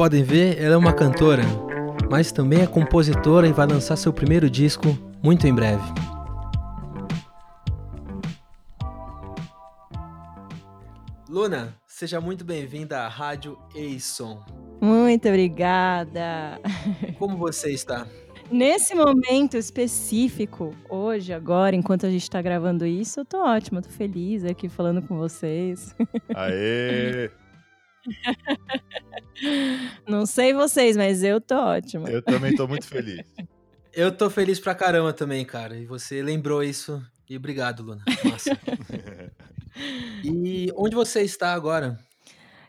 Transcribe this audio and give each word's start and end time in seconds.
podem 0.00 0.22
ver, 0.22 0.58
ela 0.58 0.72
é 0.72 0.76
uma 0.78 0.94
cantora, 0.94 1.42
mas 2.10 2.32
também 2.32 2.62
é 2.62 2.66
compositora 2.66 3.46
e 3.46 3.52
vai 3.52 3.66
lançar 3.66 3.96
seu 3.96 4.10
primeiro 4.10 4.48
disco 4.48 4.96
muito 5.22 5.46
em 5.46 5.54
breve. 5.54 5.82
Luna, 11.28 11.74
seja 11.86 12.18
muito 12.18 12.46
bem-vinda 12.46 13.00
à 13.00 13.08
Rádio 13.08 13.58
Eison. 13.74 14.42
Muito 14.80 15.28
obrigada. 15.28 16.58
Como 17.18 17.36
você 17.36 17.70
está? 17.70 18.06
Nesse 18.50 18.94
momento 18.94 19.58
específico, 19.58 20.74
hoje, 20.88 21.34
agora, 21.34 21.76
enquanto 21.76 22.06
a 22.06 22.10
gente 22.10 22.22
está 22.22 22.40
gravando 22.40 22.86
isso, 22.86 23.20
eu 23.20 23.24
tô 23.26 23.44
ótima, 23.44 23.82
tô 23.82 23.90
feliz 23.90 24.46
aqui 24.46 24.66
falando 24.66 25.02
com 25.02 25.18
vocês. 25.18 25.94
Aê! 26.34 27.30
Não 30.06 30.26
sei 30.26 30.52
vocês, 30.52 30.96
mas 30.96 31.22
eu 31.22 31.40
tô 31.40 31.54
ótima. 31.54 32.10
Eu 32.10 32.22
também 32.22 32.54
tô 32.54 32.66
muito 32.68 32.86
feliz. 32.86 33.22
Eu 33.92 34.16
tô 34.16 34.30
feliz 34.30 34.60
pra 34.60 34.74
caramba 34.74 35.12
também, 35.12 35.44
cara. 35.44 35.76
E 35.76 35.86
você 35.86 36.22
lembrou 36.22 36.62
isso. 36.62 37.02
E 37.28 37.36
obrigado, 37.36 37.82
Luna. 37.82 38.04
Massa. 38.24 38.50
e 40.24 40.72
onde 40.76 40.94
você 40.94 41.22
está 41.22 41.52
agora? 41.52 41.98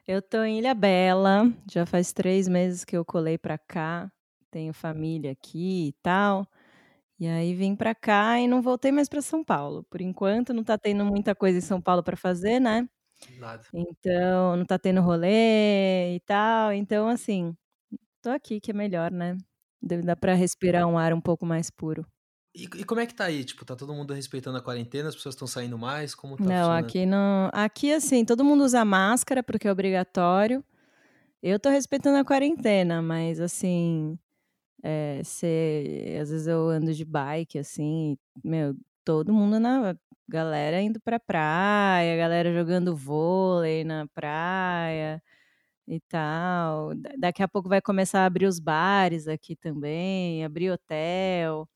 Eu 0.08 0.22
tô 0.22 0.44
em 0.44 0.60
Ilha 0.60 0.74
Bela, 0.74 1.52
já 1.72 1.86
faz 1.86 2.12
três 2.12 2.48
meses 2.48 2.84
que 2.84 2.98
eu 2.98 3.06
colei 3.06 3.38
pra 3.38 3.58
cá. 3.58 4.12
Tenho 4.50 4.74
família 4.74 5.32
aqui 5.32 5.90
e 5.90 5.94
tal. 6.02 6.48
E 7.20 7.28
aí 7.28 7.54
vim 7.54 7.76
pra 7.76 7.94
cá 7.94 8.40
e 8.40 8.48
não 8.48 8.62
voltei 8.62 8.92
mais 8.92 9.08
pra 9.08 9.22
São 9.22 9.44
Paulo. 9.44 9.84
Por 9.90 10.02
enquanto 10.02 10.54
não 10.54 10.64
tá 10.64 10.78
tendo 10.78 11.06
muita 11.06 11.36
coisa 11.36 11.60
em 11.60 11.62
São 11.62 11.80
Paulo 11.80 12.02
pra 12.02 12.18
fazer, 12.18 12.60
né? 12.60 12.90
Nada. 13.40 13.64
Então, 13.74 14.58
não 14.58 14.66
tá 14.66 14.78
tendo 14.78 15.02
rolê 15.02 16.16
e 16.16 16.20
tal. 16.26 16.74
Então, 16.74 17.08
assim, 17.08 17.56
tô 18.22 18.30
aqui 18.30 18.60
que 18.60 18.72
é 18.72 18.74
melhor, 18.74 19.12
né? 19.12 19.38
Dá 19.82 19.98
dá 20.02 20.16
pra 20.16 20.34
respirar 20.34 20.88
um 20.88 20.98
ar 20.98 21.14
um 21.14 21.22
pouco 21.22 21.46
mais 21.46 21.70
puro. 21.70 22.06
E, 22.54 22.64
e 22.64 22.84
como 22.84 23.00
é 23.00 23.06
que 23.06 23.16
tá 23.16 23.26
aí? 23.26 23.46
Tipo, 23.46 23.64
tá 23.64 23.76
todo 23.76 23.94
mundo 23.94 24.14
respeitando 24.14 24.58
a 24.58 24.62
quarentena? 24.62 25.10
As 25.10 25.16
pessoas 25.16 25.36
estão 25.36 25.48
saindo 25.48 25.78
mais? 25.78 26.14
Como 26.14 26.36
tá 26.36 26.44
Não, 26.44 26.72
aqui 26.72 27.06
não. 27.06 27.50
Aqui, 27.54 27.94
assim, 27.94 28.26
todo 28.26 28.44
mundo 28.44 28.64
usa 28.64 28.84
máscara 28.84 29.42
porque 29.42 29.68
é 29.68 29.72
obrigatório. 29.72 30.64
Eu 31.42 31.60
tô 31.60 31.70
respeitando 31.70 32.18
a 32.18 32.26
quarentena, 32.26 33.02
mas 33.02 33.40
assim, 33.40 34.18
é, 34.84 35.22
às 35.22 36.30
vezes 36.30 36.48
eu 36.48 36.70
ando 36.70 36.94
de 36.94 37.06
bike, 37.06 37.60
assim, 37.60 38.18
e, 38.44 38.48
meu, 38.48 38.76
todo 39.04 39.34
mundo 39.34 39.60
na 39.60 39.96
galera 40.28 40.82
indo 40.82 41.00
pra 41.02 41.20
praia, 41.20 42.18
galera 42.18 42.54
jogando 42.54 42.96
vôlei 42.96 43.84
na 43.84 44.08
praia 44.14 45.22
e 45.88 46.00
tal. 46.02 46.96
Da- 46.96 47.12
Daqui 47.20 47.44
a 47.44 47.48
pouco 47.48 47.70
vai 47.70 47.82
começar 47.82 48.22
a 48.24 48.26
abrir 48.28 48.48
os 48.48 48.60
bares 48.60 49.28
aqui 49.28 49.56
também, 49.56 50.46
abrir 50.46 50.72
hotel. 50.72 51.68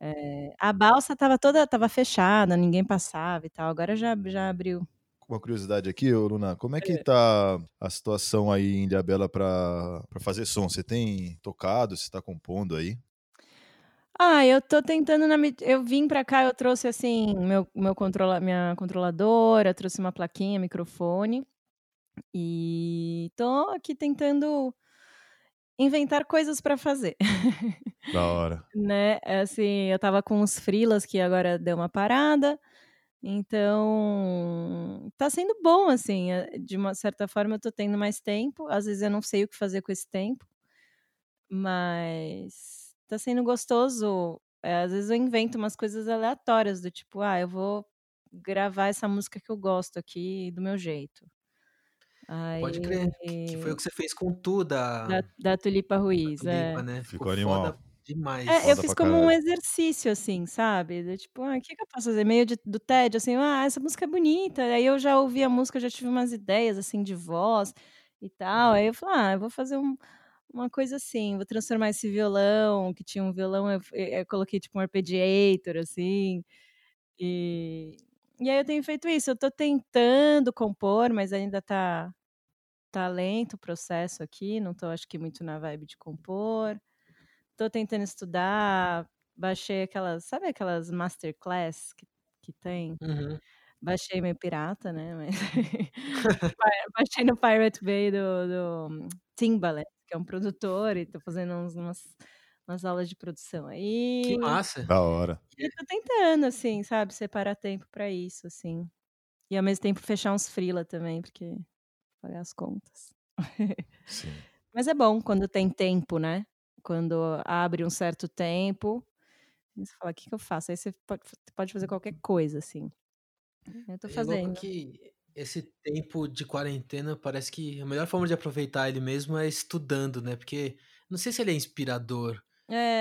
É, 0.00 0.52
a 0.60 0.72
balsa 0.72 1.16
tava 1.16 1.38
toda, 1.38 1.66
tava 1.66 1.88
fechada, 1.88 2.56
ninguém 2.56 2.84
passava 2.84 3.46
e 3.46 3.50
tal. 3.50 3.68
Agora 3.70 3.96
já, 3.96 4.16
já 4.26 4.48
abriu. 4.50 4.86
Uma 5.28 5.40
curiosidade 5.40 5.88
aqui, 5.90 6.12
Luna, 6.12 6.54
como 6.54 6.76
é 6.76 6.80
que 6.80 7.02
tá 7.02 7.58
a 7.80 7.90
situação 7.90 8.50
aí 8.52 8.76
em 8.76 8.84
Ilhabela 8.84 9.28
pra 9.28 10.00
fazer 10.20 10.46
som? 10.46 10.68
Você 10.68 10.84
tem 10.84 11.36
tocado, 11.42 11.96
você 11.96 12.08
tá 12.08 12.22
compondo 12.22 12.76
aí? 12.76 12.96
Ah, 14.18 14.46
eu 14.46 14.62
tô 14.62 14.82
tentando 14.82 15.26
na 15.26 15.36
med 15.36 15.56
eu 15.62 15.82
vim 15.82 16.06
pra 16.08 16.24
cá, 16.24 16.44
eu 16.44 16.54
trouxe, 16.54 16.88
assim, 16.88 17.34
meu 17.36 17.66
meu 17.74 17.94
controla 17.94 18.40
minha 18.40 18.74
controladora, 18.76 19.74
trouxe 19.74 19.98
uma 20.00 20.12
plaquinha, 20.12 20.58
microfone, 20.58 21.46
e 22.34 23.30
tô 23.36 23.70
aqui 23.70 23.94
tentando 23.94 24.74
inventar 25.78 26.24
coisas 26.24 26.60
pra 26.60 26.76
fazer, 26.78 27.16
Da 28.08 28.26
hora. 28.26 28.66
né. 28.74 29.18
Assim, 29.24 29.88
eu 29.90 29.96
estava 29.96 30.22
com 30.22 30.40
uns 30.40 30.58
freelas 30.60 31.06
que 31.06 31.20
agora 31.20 31.58
deu 31.58 31.76
uma 31.76 31.88
parada, 31.88 32.58
então 33.22 35.10
tá 35.18 35.30
sendo 35.30 35.54
bom, 35.62 35.88
assim, 35.90 36.32
eh, 36.32 36.58
de 36.58 36.76
uma 36.76 36.94
certa 36.94 37.28
forma 37.28 37.56
eu 37.56 37.60
tô 37.60 37.72
tendo 37.72 37.98
mais 37.98 38.20
tempo, 38.20 38.68
às 38.68 38.86
vezes 38.86 39.02
eu 39.02 39.10
não 39.10 39.22
sei 39.22 39.44
o 39.44 39.48
que 39.48 39.56
fazer 39.56 39.82
com 39.82 39.92
esse 39.92 40.08
tempo. 40.10 40.46
Mas 41.50 42.75
tá 43.08 43.18
sendo 43.18 43.42
gostoso. 43.44 44.40
Eh, 44.62 44.82
às 44.84 44.92
vezes 44.92 45.10
eu 45.10 45.16
invento 45.16 45.58
umas 45.58 45.76
coisas 45.76 46.08
aleatórias, 46.08 46.80
do 46.82 46.90
tipo: 46.90 47.20
"Ah, 47.22 47.40
eu 47.40 47.48
vou 47.48 47.86
gravar 48.32 48.88
essa 48.88 49.08
música 49.08 49.40
que 49.40 49.50
eu 49.52 49.56
gosto 49.56 49.98
aqui 49.98 50.50
do 50.52 50.62
meu 50.62 50.76
jeito". 50.78 51.26
Pode 52.60 52.80
Aí 52.80 52.80
crer. 52.80 53.10
Que, 53.44 53.56
foi 53.58 53.72
o 53.72 53.76
que 53.76 53.82
você 53.82 53.90
fez 53.90 54.14
com 54.14 54.32
tu 54.32 54.64
da, 54.64 55.18
da 55.18 55.22
da 55.38 55.56
Tulipa 55.56 55.96
da 56.22 56.30
Ruiz, 56.30 56.44
Tulipa, 56.44 56.82
é. 56.82 56.82
né? 56.82 57.02
Ficou 57.04 57.30
Ficou 57.30 57.32
animal. 57.32 57.74
foda 57.74 57.78
demais. 58.04 58.60
É, 58.64 58.70
eu 58.72 58.76
fiz 58.76 58.94
como 58.94 59.16
um 59.16 59.30
exercício, 59.30 60.10
assim, 60.12 60.46
sabe, 60.46 61.16
tipo: 61.18 61.42
"Ah, 61.42 61.56
o 61.58 61.62
que 61.62 61.76
que 61.76 61.82
eu 61.82 61.86
posso 61.88 62.08
fazer?", 62.10 62.24
meio 62.24 62.46
de 62.46 62.56
do 62.66 62.78
tédio, 62.80 63.18
assim: 63.18 63.36
"Ah, 63.36 63.64
essa 63.66 63.80
música 63.80 64.04
é 64.06 64.08
bonita", 64.08 64.62
aí 64.62 64.84
eu 64.86 64.98
já 64.98 65.18
ouvi 65.20 65.44
a 65.44 65.48
música, 65.50 65.80
já 65.80 65.90
tive 65.90 66.08
umas 66.08 66.32
ideias, 66.32 66.78
assim, 66.78 67.02
de 67.04 67.14
voz 67.14 67.74
e 68.22 68.30
tal, 68.30 68.72
aí 68.74 68.86
eu 68.88 68.94
falei: 68.94 69.16
"Ah, 69.18 69.32
eu 69.34 69.40
vou 69.40 69.50
fazer 69.50 69.78
um 69.78 69.96
uma 70.56 70.70
coisa 70.70 70.96
assim, 70.96 71.36
vou 71.36 71.46
transformar 71.46 71.90
esse 71.90 72.10
violão", 72.10 72.94
que 72.94 73.04
tinha 73.04 73.24
um 73.24 73.32
violão, 73.32 73.70
eu 73.72 73.80
eh, 73.94 74.20
eu 74.22 74.26
coloquei 74.26 74.60
tipo 74.60 74.78
um 74.78 74.82
arpeggiator, 74.82 75.76
assim, 75.78 76.44
e 77.20 77.96
e 78.40 78.50
aí 78.50 78.58
eu 78.58 78.64
tenho 78.66 78.82
feito 78.84 79.08
isso, 79.08 79.30
eu 79.30 79.36
tô 79.38 79.50
tentando 79.50 80.52
compor, 80.52 81.12
mas 81.12 81.32
ainda 81.32 81.62
tá 81.62 82.12
tá 82.92 83.08
lento 83.08 83.54
o 83.54 83.58
processo 83.58 84.22
aqui, 84.22 84.60
não 84.60 84.74
tô 84.74 84.86
acho 84.88 85.08
que 85.08 85.18
muito 85.18 85.44
na 85.44 85.58
vibe 85.60 85.86
de 85.86 85.96
compor. 85.98 86.80
Tô 87.56 87.70
tentando 87.70 88.02
estudar, 88.04 89.08
baixei 89.36 89.82
aquelas 89.84 90.24
sabe 90.26 90.46
aquelas 90.48 90.90
masterclass 90.90 91.92
que 91.94 92.06
que 92.42 92.52
tem? 92.54 93.00
Uhum. 93.00 93.40
Baixei 93.82 94.20
meio 94.22 94.36
pirata, 94.38 94.92
né, 94.92 95.14
mas 95.16 95.36
ba 96.58 96.70
baixei 96.98 97.24
no 97.24 97.36
Pirate 97.36 97.84
Bay 97.84 98.10
do 98.12 98.18
do 98.48 99.08
Timbaland, 99.36 99.86
que 100.06 100.14
é 100.14 100.18
um 100.18 100.24
produtor, 100.24 100.96
e 100.96 101.06
tô 101.06 101.20
fazendo 101.20 101.54
uns 101.54 101.76
umas 101.76 102.16
umas 102.68 102.84
aulas 102.84 103.08
de 103.08 103.16
produção 103.16 103.66
Que 104.22 104.34
aí. 104.36 104.38
massa. 104.38 104.82
Da 104.84 105.00
hora. 105.02 105.40
E 105.58 105.70
tô 105.70 105.84
tentando, 105.86 106.46
assim, 106.46 106.82
sabe, 106.84 107.14
separar 107.14 107.56
tempo 107.56 107.86
pra 107.92 108.10
isso, 108.10 108.46
assim. 108.46 108.90
E 109.50 109.56
ao 109.58 109.62
mesmo 109.64 109.82
tempo 109.82 110.00
fechar 110.00 110.32
uns 110.34 110.48
freela 110.48 110.84
também, 110.84 111.22
porque 111.22 111.56
pagar 112.22 112.40
as 112.40 112.52
contas. 112.54 113.12
Sim. 114.06 114.46
Mas 114.74 114.88
é 114.88 114.94
bom 114.94 115.20
quando 115.22 115.48
tem 115.48 115.70
tempo, 115.70 116.18
né, 116.20 116.46
quando 116.82 117.16
abre 117.46 117.84
um 117.84 117.90
certo 117.90 118.28
tempo, 118.28 119.06
você 119.76 119.94
fala: 119.98 120.14
"Que 120.14 120.28
que 120.30 120.34
eu 120.34 120.38
faço?", 120.40 120.70
aí 120.72 120.76
você 120.78 120.92
pode 121.06 121.22
pode 121.56 121.72
fazer 121.74 121.88
qualquer 121.88 122.14
coisa, 122.22 122.58
assim. 122.60 122.90
Eu 123.88 123.98
tô 124.00 124.08
é 124.08 124.20
louco 124.22 124.50
fazendo. 124.50 124.58
que 124.58 125.14
esse 125.36 125.62
tempo 125.84 126.28
de 126.28 126.44
quarentena 126.46 127.16
parece 127.16 127.52
que 127.52 127.80
a 127.80 127.86
melhor 127.86 128.06
forma 128.08 128.26
de 128.28 128.34
aproveitar 128.34 128.88
ele 128.88 129.00
mesmo 129.00 129.36
é 129.38 129.46
estudando, 129.48 130.22
né? 130.22 130.36
Porque 130.36 130.78
não 131.10 131.18
sei 131.18 131.32
se 131.32 131.42
ele 131.42 131.52
é 131.52 131.54
inspirador, 131.54 132.42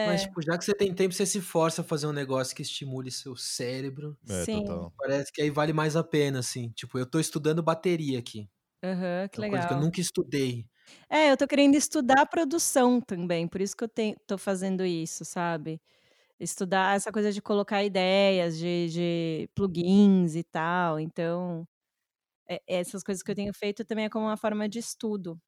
mas 0.04 0.22
É. 0.22 0.24
tipo, 0.24 0.42
já 0.44 0.58
que 0.58 0.66
você 0.66 0.76
tem 0.76 0.94
tempo, 0.96 1.14
você 1.16 1.26
se 1.26 1.42
força 1.42 1.82
a 1.82 1.86
fazer 1.86 2.08
um 2.08 2.14
negócio 2.14 2.56
que 2.56 2.62
estimule 2.64 3.12
seu 3.12 3.36
cérebro. 3.38 4.18
É, 4.30 4.46
Sim. 4.46 4.88
total. 4.88 4.94
Parece 4.98 5.32
que 5.34 5.42
aí 5.42 5.52
vale 5.52 5.74
mais 5.74 5.96
a 5.96 6.04
pena, 6.04 6.40
assim. 6.40 6.72
Tipo, 6.72 7.00
eu 7.00 7.06
tô 7.10 7.20
estudando 7.20 7.64
bateria 7.64 8.20
aqui. 8.20 8.50
Aham, 8.84 9.28
que 9.30 9.40
É 9.40 9.42
uma 9.42 9.48
coisa 9.48 9.68
que 9.68 9.74
eu 9.74 9.78
legal. 9.78 9.78
nunca 9.78 10.02
estudei. 10.02 10.68
É, 11.10 11.32
eu 11.32 11.38
tô 11.38 11.48
querendo 11.48 11.76
estudar 11.76 12.26
produção 12.28 13.00
também, 13.02 13.48
por 13.48 13.62
isso 13.62 13.76
que 13.76 13.84
eu 13.84 13.90
tô 14.28 14.38
fazendo 14.38 14.84
isso, 14.86 15.24
sabe. 15.26 15.82
Estudar 16.40 16.96
essa 16.98 17.12
coisa 17.12 17.32
de 17.32 17.42
colocar 17.42 17.84
ideias, 17.84 18.58
de 18.60 18.90
de 18.90 19.50
plugins 19.56 20.36
e 20.36 20.44
tal, 20.44 21.00
então, 21.00 21.68
essas 22.68 23.04
coisas 23.04 23.24
que 23.24 23.32
eu 23.32 23.36
tenho 23.36 23.54
feito 23.54 23.86
também 23.86 24.06
é 24.06 24.10
como 24.10 24.26
uma 24.26 24.38
forma 24.38 24.68
de 24.70 24.80
estudo. 24.80 25.40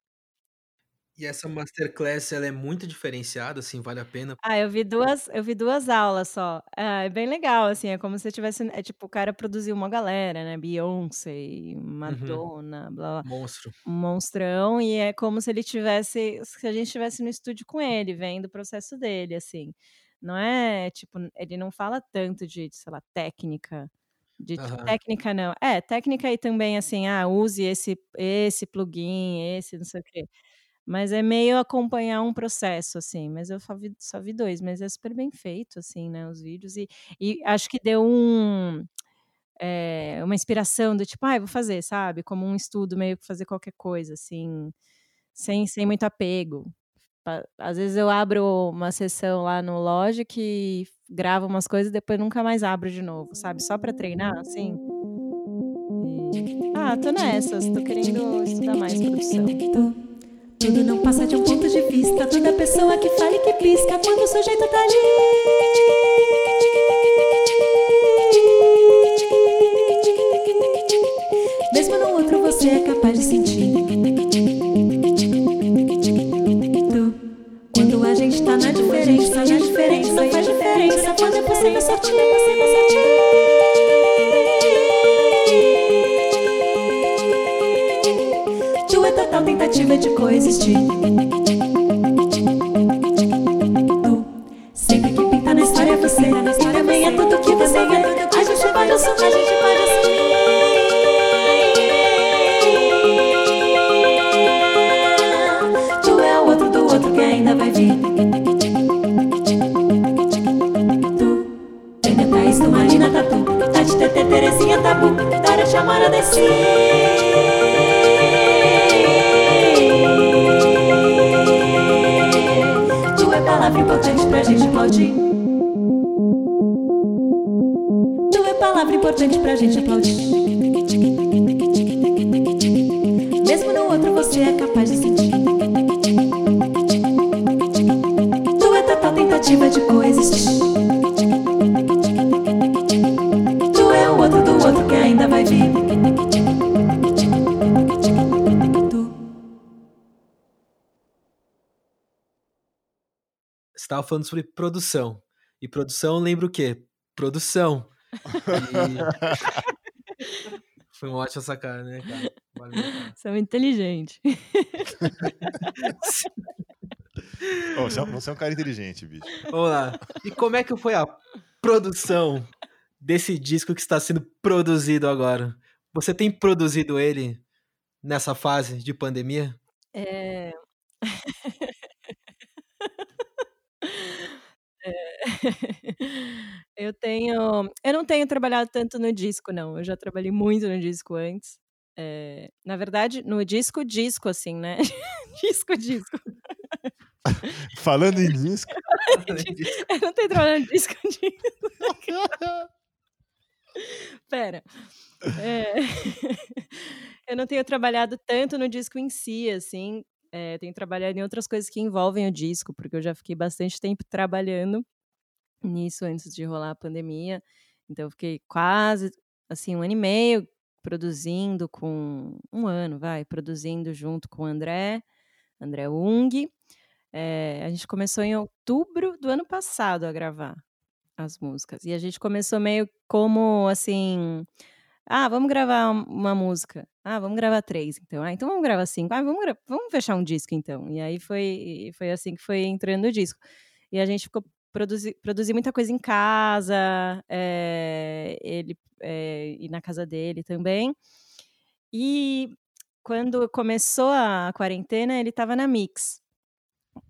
E 1.16 1.26
essa 1.26 1.48
masterclass, 1.48 2.32
ela 2.32 2.46
é 2.46 2.50
muito 2.52 2.86
diferenciada, 2.86 3.60
assim, 3.60 3.80
vale 3.80 4.00
a 4.00 4.04
pena? 4.04 4.38
Ah, 4.42 4.56
eu 4.58 4.70
vi 4.70 4.84
duas 4.84 5.28
eu 5.32 5.42
vi 5.42 5.52
2 5.54 5.88
aulas 5.88 6.28
só. 6.28 6.62
Ah, 6.76 7.02
é 7.02 7.08
bem 7.08 7.26
legal, 7.28 7.66
assim, 7.66 7.88
é 7.88 7.98
como 7.98 8.16
se 8.18 8.30
tivesse 8.30 8.68
é 8.72 8.82
tipo, 8.82 9.06
o 9.06 9.08
cara 9.08 9.32
produziu 9.32 9.74
uma 9.74 9.88
galera, 9.88 10.44
né, 10.44 10.56
Beyoncé, 10.56 11.74
Uhum. 12.06 12.50
Madonna, 12.54 12.88
blá-blá, 12.90 13.24
Monstro. 13.24 13.72
um 13.86 13.90
monstrão, 13.92 14.80
e 14.80 14.94
é 14.96 15.12
como 15.12 15.40
se 15.40 15.50
ele 15.50 15.62
tivesse 15.64 16.40
se 16.44 16.66
a 16.68 16.72
gente 16.72 16.86
estivesse 16.86 17.22
no 17.22 17.28
estúdio 17.28 17.66
com 17.66 17.80
ele, 17.80 18.14
vendo 18.14 18.44
o 18.46 18.50
processo 18.50 18.96
dele, 18.96 19.34
assim. 19.34 19.74
Não 20.22 20.36
é, 20.36 20.90
tipo, 20.90 21.18
ele 21.36 21.56
não 21.56 21.70
fala 21.72 22.00
tanto 22.00 22.46
de, 22.46 22.68
sei 22.72 22.92
lá, 22.92 23.02
técnica, 23.14 23.90
de 24.40 24.58
Aham. 24.58 24.78
técnica 24.84 25.34
não 25.34 25.52
é, 25.60 25.80
técnica 25.80 26.30
e 26.32 26.38
também, 26.38 26.76
assim, 26.78 27.06
ah, 27.08 27.26
use 27.28 27.62
esse 27.62 27.98
esse 28.16 28.66
plugin, 28.66 29.42
esse 29.58 29.76
não 29.78 29.84
sei 29.84 30.00
o 30.00 30.04
quê. 30.04 30.28
Mas 30.86 31.12
é 31.12 31.22
meio 31.22 31.58
acompanhar 31.58 32.22
um 32.22 32.34
processo, 32.34 32.98
assim, 32.98 33.28
mas 33.30 33.50
eu 33.50 33.60
só 33.60 33.76
vi 33.76 33.94
só 34.00 34.20
vi 34.22 34.32
2, 34.34 34.60
mas 34.62 34.82
é 34.82 34.88
super 34.88 35.14
bem 35.14 35.30
feito, 35.32 35.78
assim, 35.80 36.10
né, 36.10 36.28
os 36.28 36.42
vídeos 36.42 36.76
e 36.76 36.88
e 37.20 37.40
acho 37.46 37.68
que 37.70 37.78
deu 37.82 38.04
um, 38.04 38.84
eh, 39.60 40.20
uma 40.24 40.34
inspiração 40.34 40.96
do 40.96 41.06
tipo: 41.06 41.26
"Ai, 41.26 41.38
vou 41.40 41.48
fazer", 41.48 41.82
sabe, 41.82 42.22
como 42.24 42.46
um 42.46 42.56
estudo 42.56 42.96
meio 42.98 43.16
que 43.18 43.26
fazer 43.26 43.46
qualquer 43.46 43.72
coisa, 43.76 44.14
assim, 44.14 44.72
sem 45.34 45.66
sem 45.68 45.86
muito 45.86 46.04
apego. 46.04 46.72
Às 47.58 47.76
vezes 47.76 47.96
eu 47.96 48.08
abro 48.08 48.70
uma 48.72 48.90
sessão 48.90 49.42
lá 49.42 49.60
no 49.62 49.78
Logic 49.80 50.40
e 50.40 50.86
gravo 51.08 51.46
umas 51.46 51.66
coisas 51.66 51.90
e 51.90 51.92
depois 51.92 52.18
nunca 52.18 52.42
mais 52.42 52.62
abro 52.62 52.90
de 52.90 53.02
novo, 53.02 53.30
sabe, 53.34 53.62
só 53.62 53.76
pra 53.78 53.92
treinar, 53.92 54.38
assim. 54.38 54.78
Ah, 56.74 56.96
tô 56.96 57.10
nessas, 57.10 57.66
tô 57.68 57.82
querendo 57.82 58.42
estudar 58.44 58.76
mais 58.76 58.94
produção. 58.94 59.46
Tudo 60.58 60.82
não 60.82 60.98
passa 60.98 61.26
de 61.26 61.36
um 61.36 61.44
ponto 61.44 61.68
de 61.68 61.80
vista. 61.82 62.26
Toda 62.26 62.52
pessoa 62.52 62.98
que 62.98 63.08
fala 63.10 63.36
e 63.36 63.38
que 63.38 63.52
pisca 63.54 63.98
quando 63.98 64.22
o 64.22 64.26
sujeito 64.26 64.66
tá 64.68 64.82
ali. 64.82 64.94
Mesmo 71.72 71.98
no 71.98 72.08
outro 72.18 72.40
você 72.40 72.68
é 72.70 72.80
capaz 72.80 73.18
de 73.18 73.24
sentir. 73.24 73.97
Falando 154.08 154.24
sobre 154.26 154.42
produção. 154.42 155.22
E 155.60 155.68
produção 155.68 156.18
lembra 156.18 156.46
o 156.46 156.50
quê? 156.50 156.82
Produção. 157.14 157.88
E... 158.14 158.16
Foi 160.98 161.08
uma 161.08 161.18
ótima 161.18 161.42
sacada, 161.42 161.84
né, 161.84 162.00
cara? 162.00 162.32
Valeu, 162.56 162.82
cara. 162.82 163.12
Você 163.14 163.28
é 163.28 163.30
muito 163.30 163.44
inteligente. 163.44 164.20
Ô, 167.78 167.82
você, 167.82 168.00
é, 168.00 168.02
um- 168.02 168.10
você 168.12 168.30
é 168.30 168.32
um 168.32 168.36
cara 168.36 168.52
inteligente, 168.52 169.06
bicho. 169.06 169.22
Vamos 169.50 169.70
lá. 169.70 169.98
E 170.24 170.30
como 170.32 170.56
é 170.56 170.64
que 170.64 170.76
foi 170.76 170.94
a 170.94 171.06
produção 171.60 172.46
desse 173.00 173.38
disco 173.38 173.74
que 173.74 173.80
está 173.80 174.00
sendo 174.00 174.26
produzido 174.42 175.08
agora? 175.08 175.54
Você 175.94 176.12
tem 176.12 176.30
produzido 176.30 176.98
ele 176.98 177.40
nessa 178.02 178.34
fase 178.34 178.78
de 178.82 178.92
pandemia? 178.92 179.54
É. 179.94 180.52
É. 184.84 185.17
Eu 186.76 186.92
tenho 186.94 187.70
eu 187.84 187.92
não 187.92 188.04
tenho 188.04 188.26
trabalhado 188.26 188.70
tanto 188.72 188.98
no 188.98 189.12
disco 189.12 189.52
não, 189.52 189.78
eu 189.78 189.84
já 189.84 189.96
trabalhei 189.96 190.30
muito 190.30 190.68
no 190.68 190.78
disco 190.80 191.14
antes. 191.16 191.58
Eh, 191.98 192.50
na 192.64 192.76
verdade, 192.76 193.22
no 193.24 193.44
disco, 193.44 193.84
disco, 193.84 194.28
assim, 194.28 194.54
né. 194.56 194.76
Disco, 195.42 195.76
disco. 195.76 196.18
Falando 197.80 198.20
em 198.20 199.54
disco. 199.54 199.82
Eu 199.90 200.00
não 200.00 200.12
tenho 200.14 200.28
trabalhado 200.28 200.60
no 200.60 200.66
disco, 200.66 200.94
disco. 201.08 201.28
Espera. 204.30 204.62
É. 205.36 205.74
Eu 207.28 207.36
não 207.36 207.46
tenho 207.46 207.64
trabalhado 207.64 208.18
tanto 208.26 208.58
no 208.58 208.68
disco 208.68 208.98
em 208.98 209.10
si, 209.10 209.50
assim, 209.50 210.04
eh, 210.32 210.58
tenho 210.58 210.74
trabalhado 210.74 211.18
em 211.18 211.22
outras 211.22 211.46
coisas 211.48 211.70
que 211.70 211.80
envolvem 211.80 212.26
o 212.28 212.32
disco, 212.32 212.74
porque 212.74 212.96
eu 212.96 213.02
já 213.02 213.14
fiquei 213.14 213.34
bastante 213.36 213.80
tempo 213.80 214.04
trabalhando 214.10 214.84
nisso 215.62 216.04
antes 216.04 216.34
de 216.34 216.44
rolar 216.44 216.70
a 216.72 216.74
pandemia. 216.74 217.42
Então 217.90 218.06
eu 218.06 218.10
fiquei 218.10 218.40
quase, 218.48 219.10
assim, 219.50 219.76
1 219.76 219.82
ano 219.82 219.92
e 219.92 219.96
meio 219.96 220.48
produzindo 220.82 221.68
com 221.68 222.38
1 222.52 222.66
ano, 222.66 222.98
vai, 222.98 223.24
produzindo 223.24 223.92
junto 223.94 224.28
com 224.28 224.42
o 224.44 224.46
André, 224.46 225.02
André 225.60 225.88
Ung. 225.90 226.48
Eh, 227.12 227.62
a 227.66 227.70
gente 227.70 227.86
começou 227.88 228.24
em 228.24 228.36
outubro 228.36 229.16
do 229.20 229.30
ano 229.30 229.46
passado 229.46 230.04
a 230.06 230.12
gravar 230.12 230.56
as 231.16 231.38
músicas. 231.40 231.84
E 231.84 231.92
a 231.94 231.98
gente 231.98 232.20
começou 232.20 232.60
meio 232.60 232.88
como, 233.08 233.68
assim: 233.68 234.44
"Ah, 235.06 235.28
vamos 235.28 235.48
gravar 235.50 235.90
um 235.92 236.02
uma 236.04 236.34
música. 236.34 236.88
Ah, 237.04 237.20
vamos 237.20 237.36
gravar 237.38 237.62
3 237.62 237.98
então. 238.02 238.22
Ah, 238.24 238.32
então 238.32 238.48
vamos 238.48 238.62
gravar 238.64 238.86
5. 238.86 239.14
Ah, 239.14 239.22
vamos 239.22 239.44
vamos 239.68 239.90
fechar 239.92 240.16
um 240.16 240.24
disco 240.24 240.54
então". 240.54 240.90
E 240.90 241.00
aí 241.00 241.18
foi 241.20 241.92
foi 241.96 242.10
assim 242.12 242.34
que 242.36 242.42
foi 242.42 242.64
entrando 242.66 243.06
o 243.06 243.12
disco. 243.12 243.40
E 243.92 244.00
a 244.00 244.06
gente 244.06 244.24
ficou 244.24 244.44
produzi 244.72 245.14
produzir 245.22 245.52
muita 245.52 245.72
coisa 245.72 245.92
em 245.92 245.98
casa, 245.98 247.24
eh, 247.28 248.38
ele 248.42 248.76
eh, 249.02 249.56
e 249.60 249.68
na 249.68 249.80
casa 249.80 250.06
dele 250.06 250.42
também. 250.42 250.94
E 251.92 252.54
quando 253.02 253.48
começou 253.50 254.10
a 254.10 254.52
quarentena, 254.54 255.18
ele 255.18 255.30
estava 255.30 255.56
na 255.56 255.66
mix. 255.68 256.20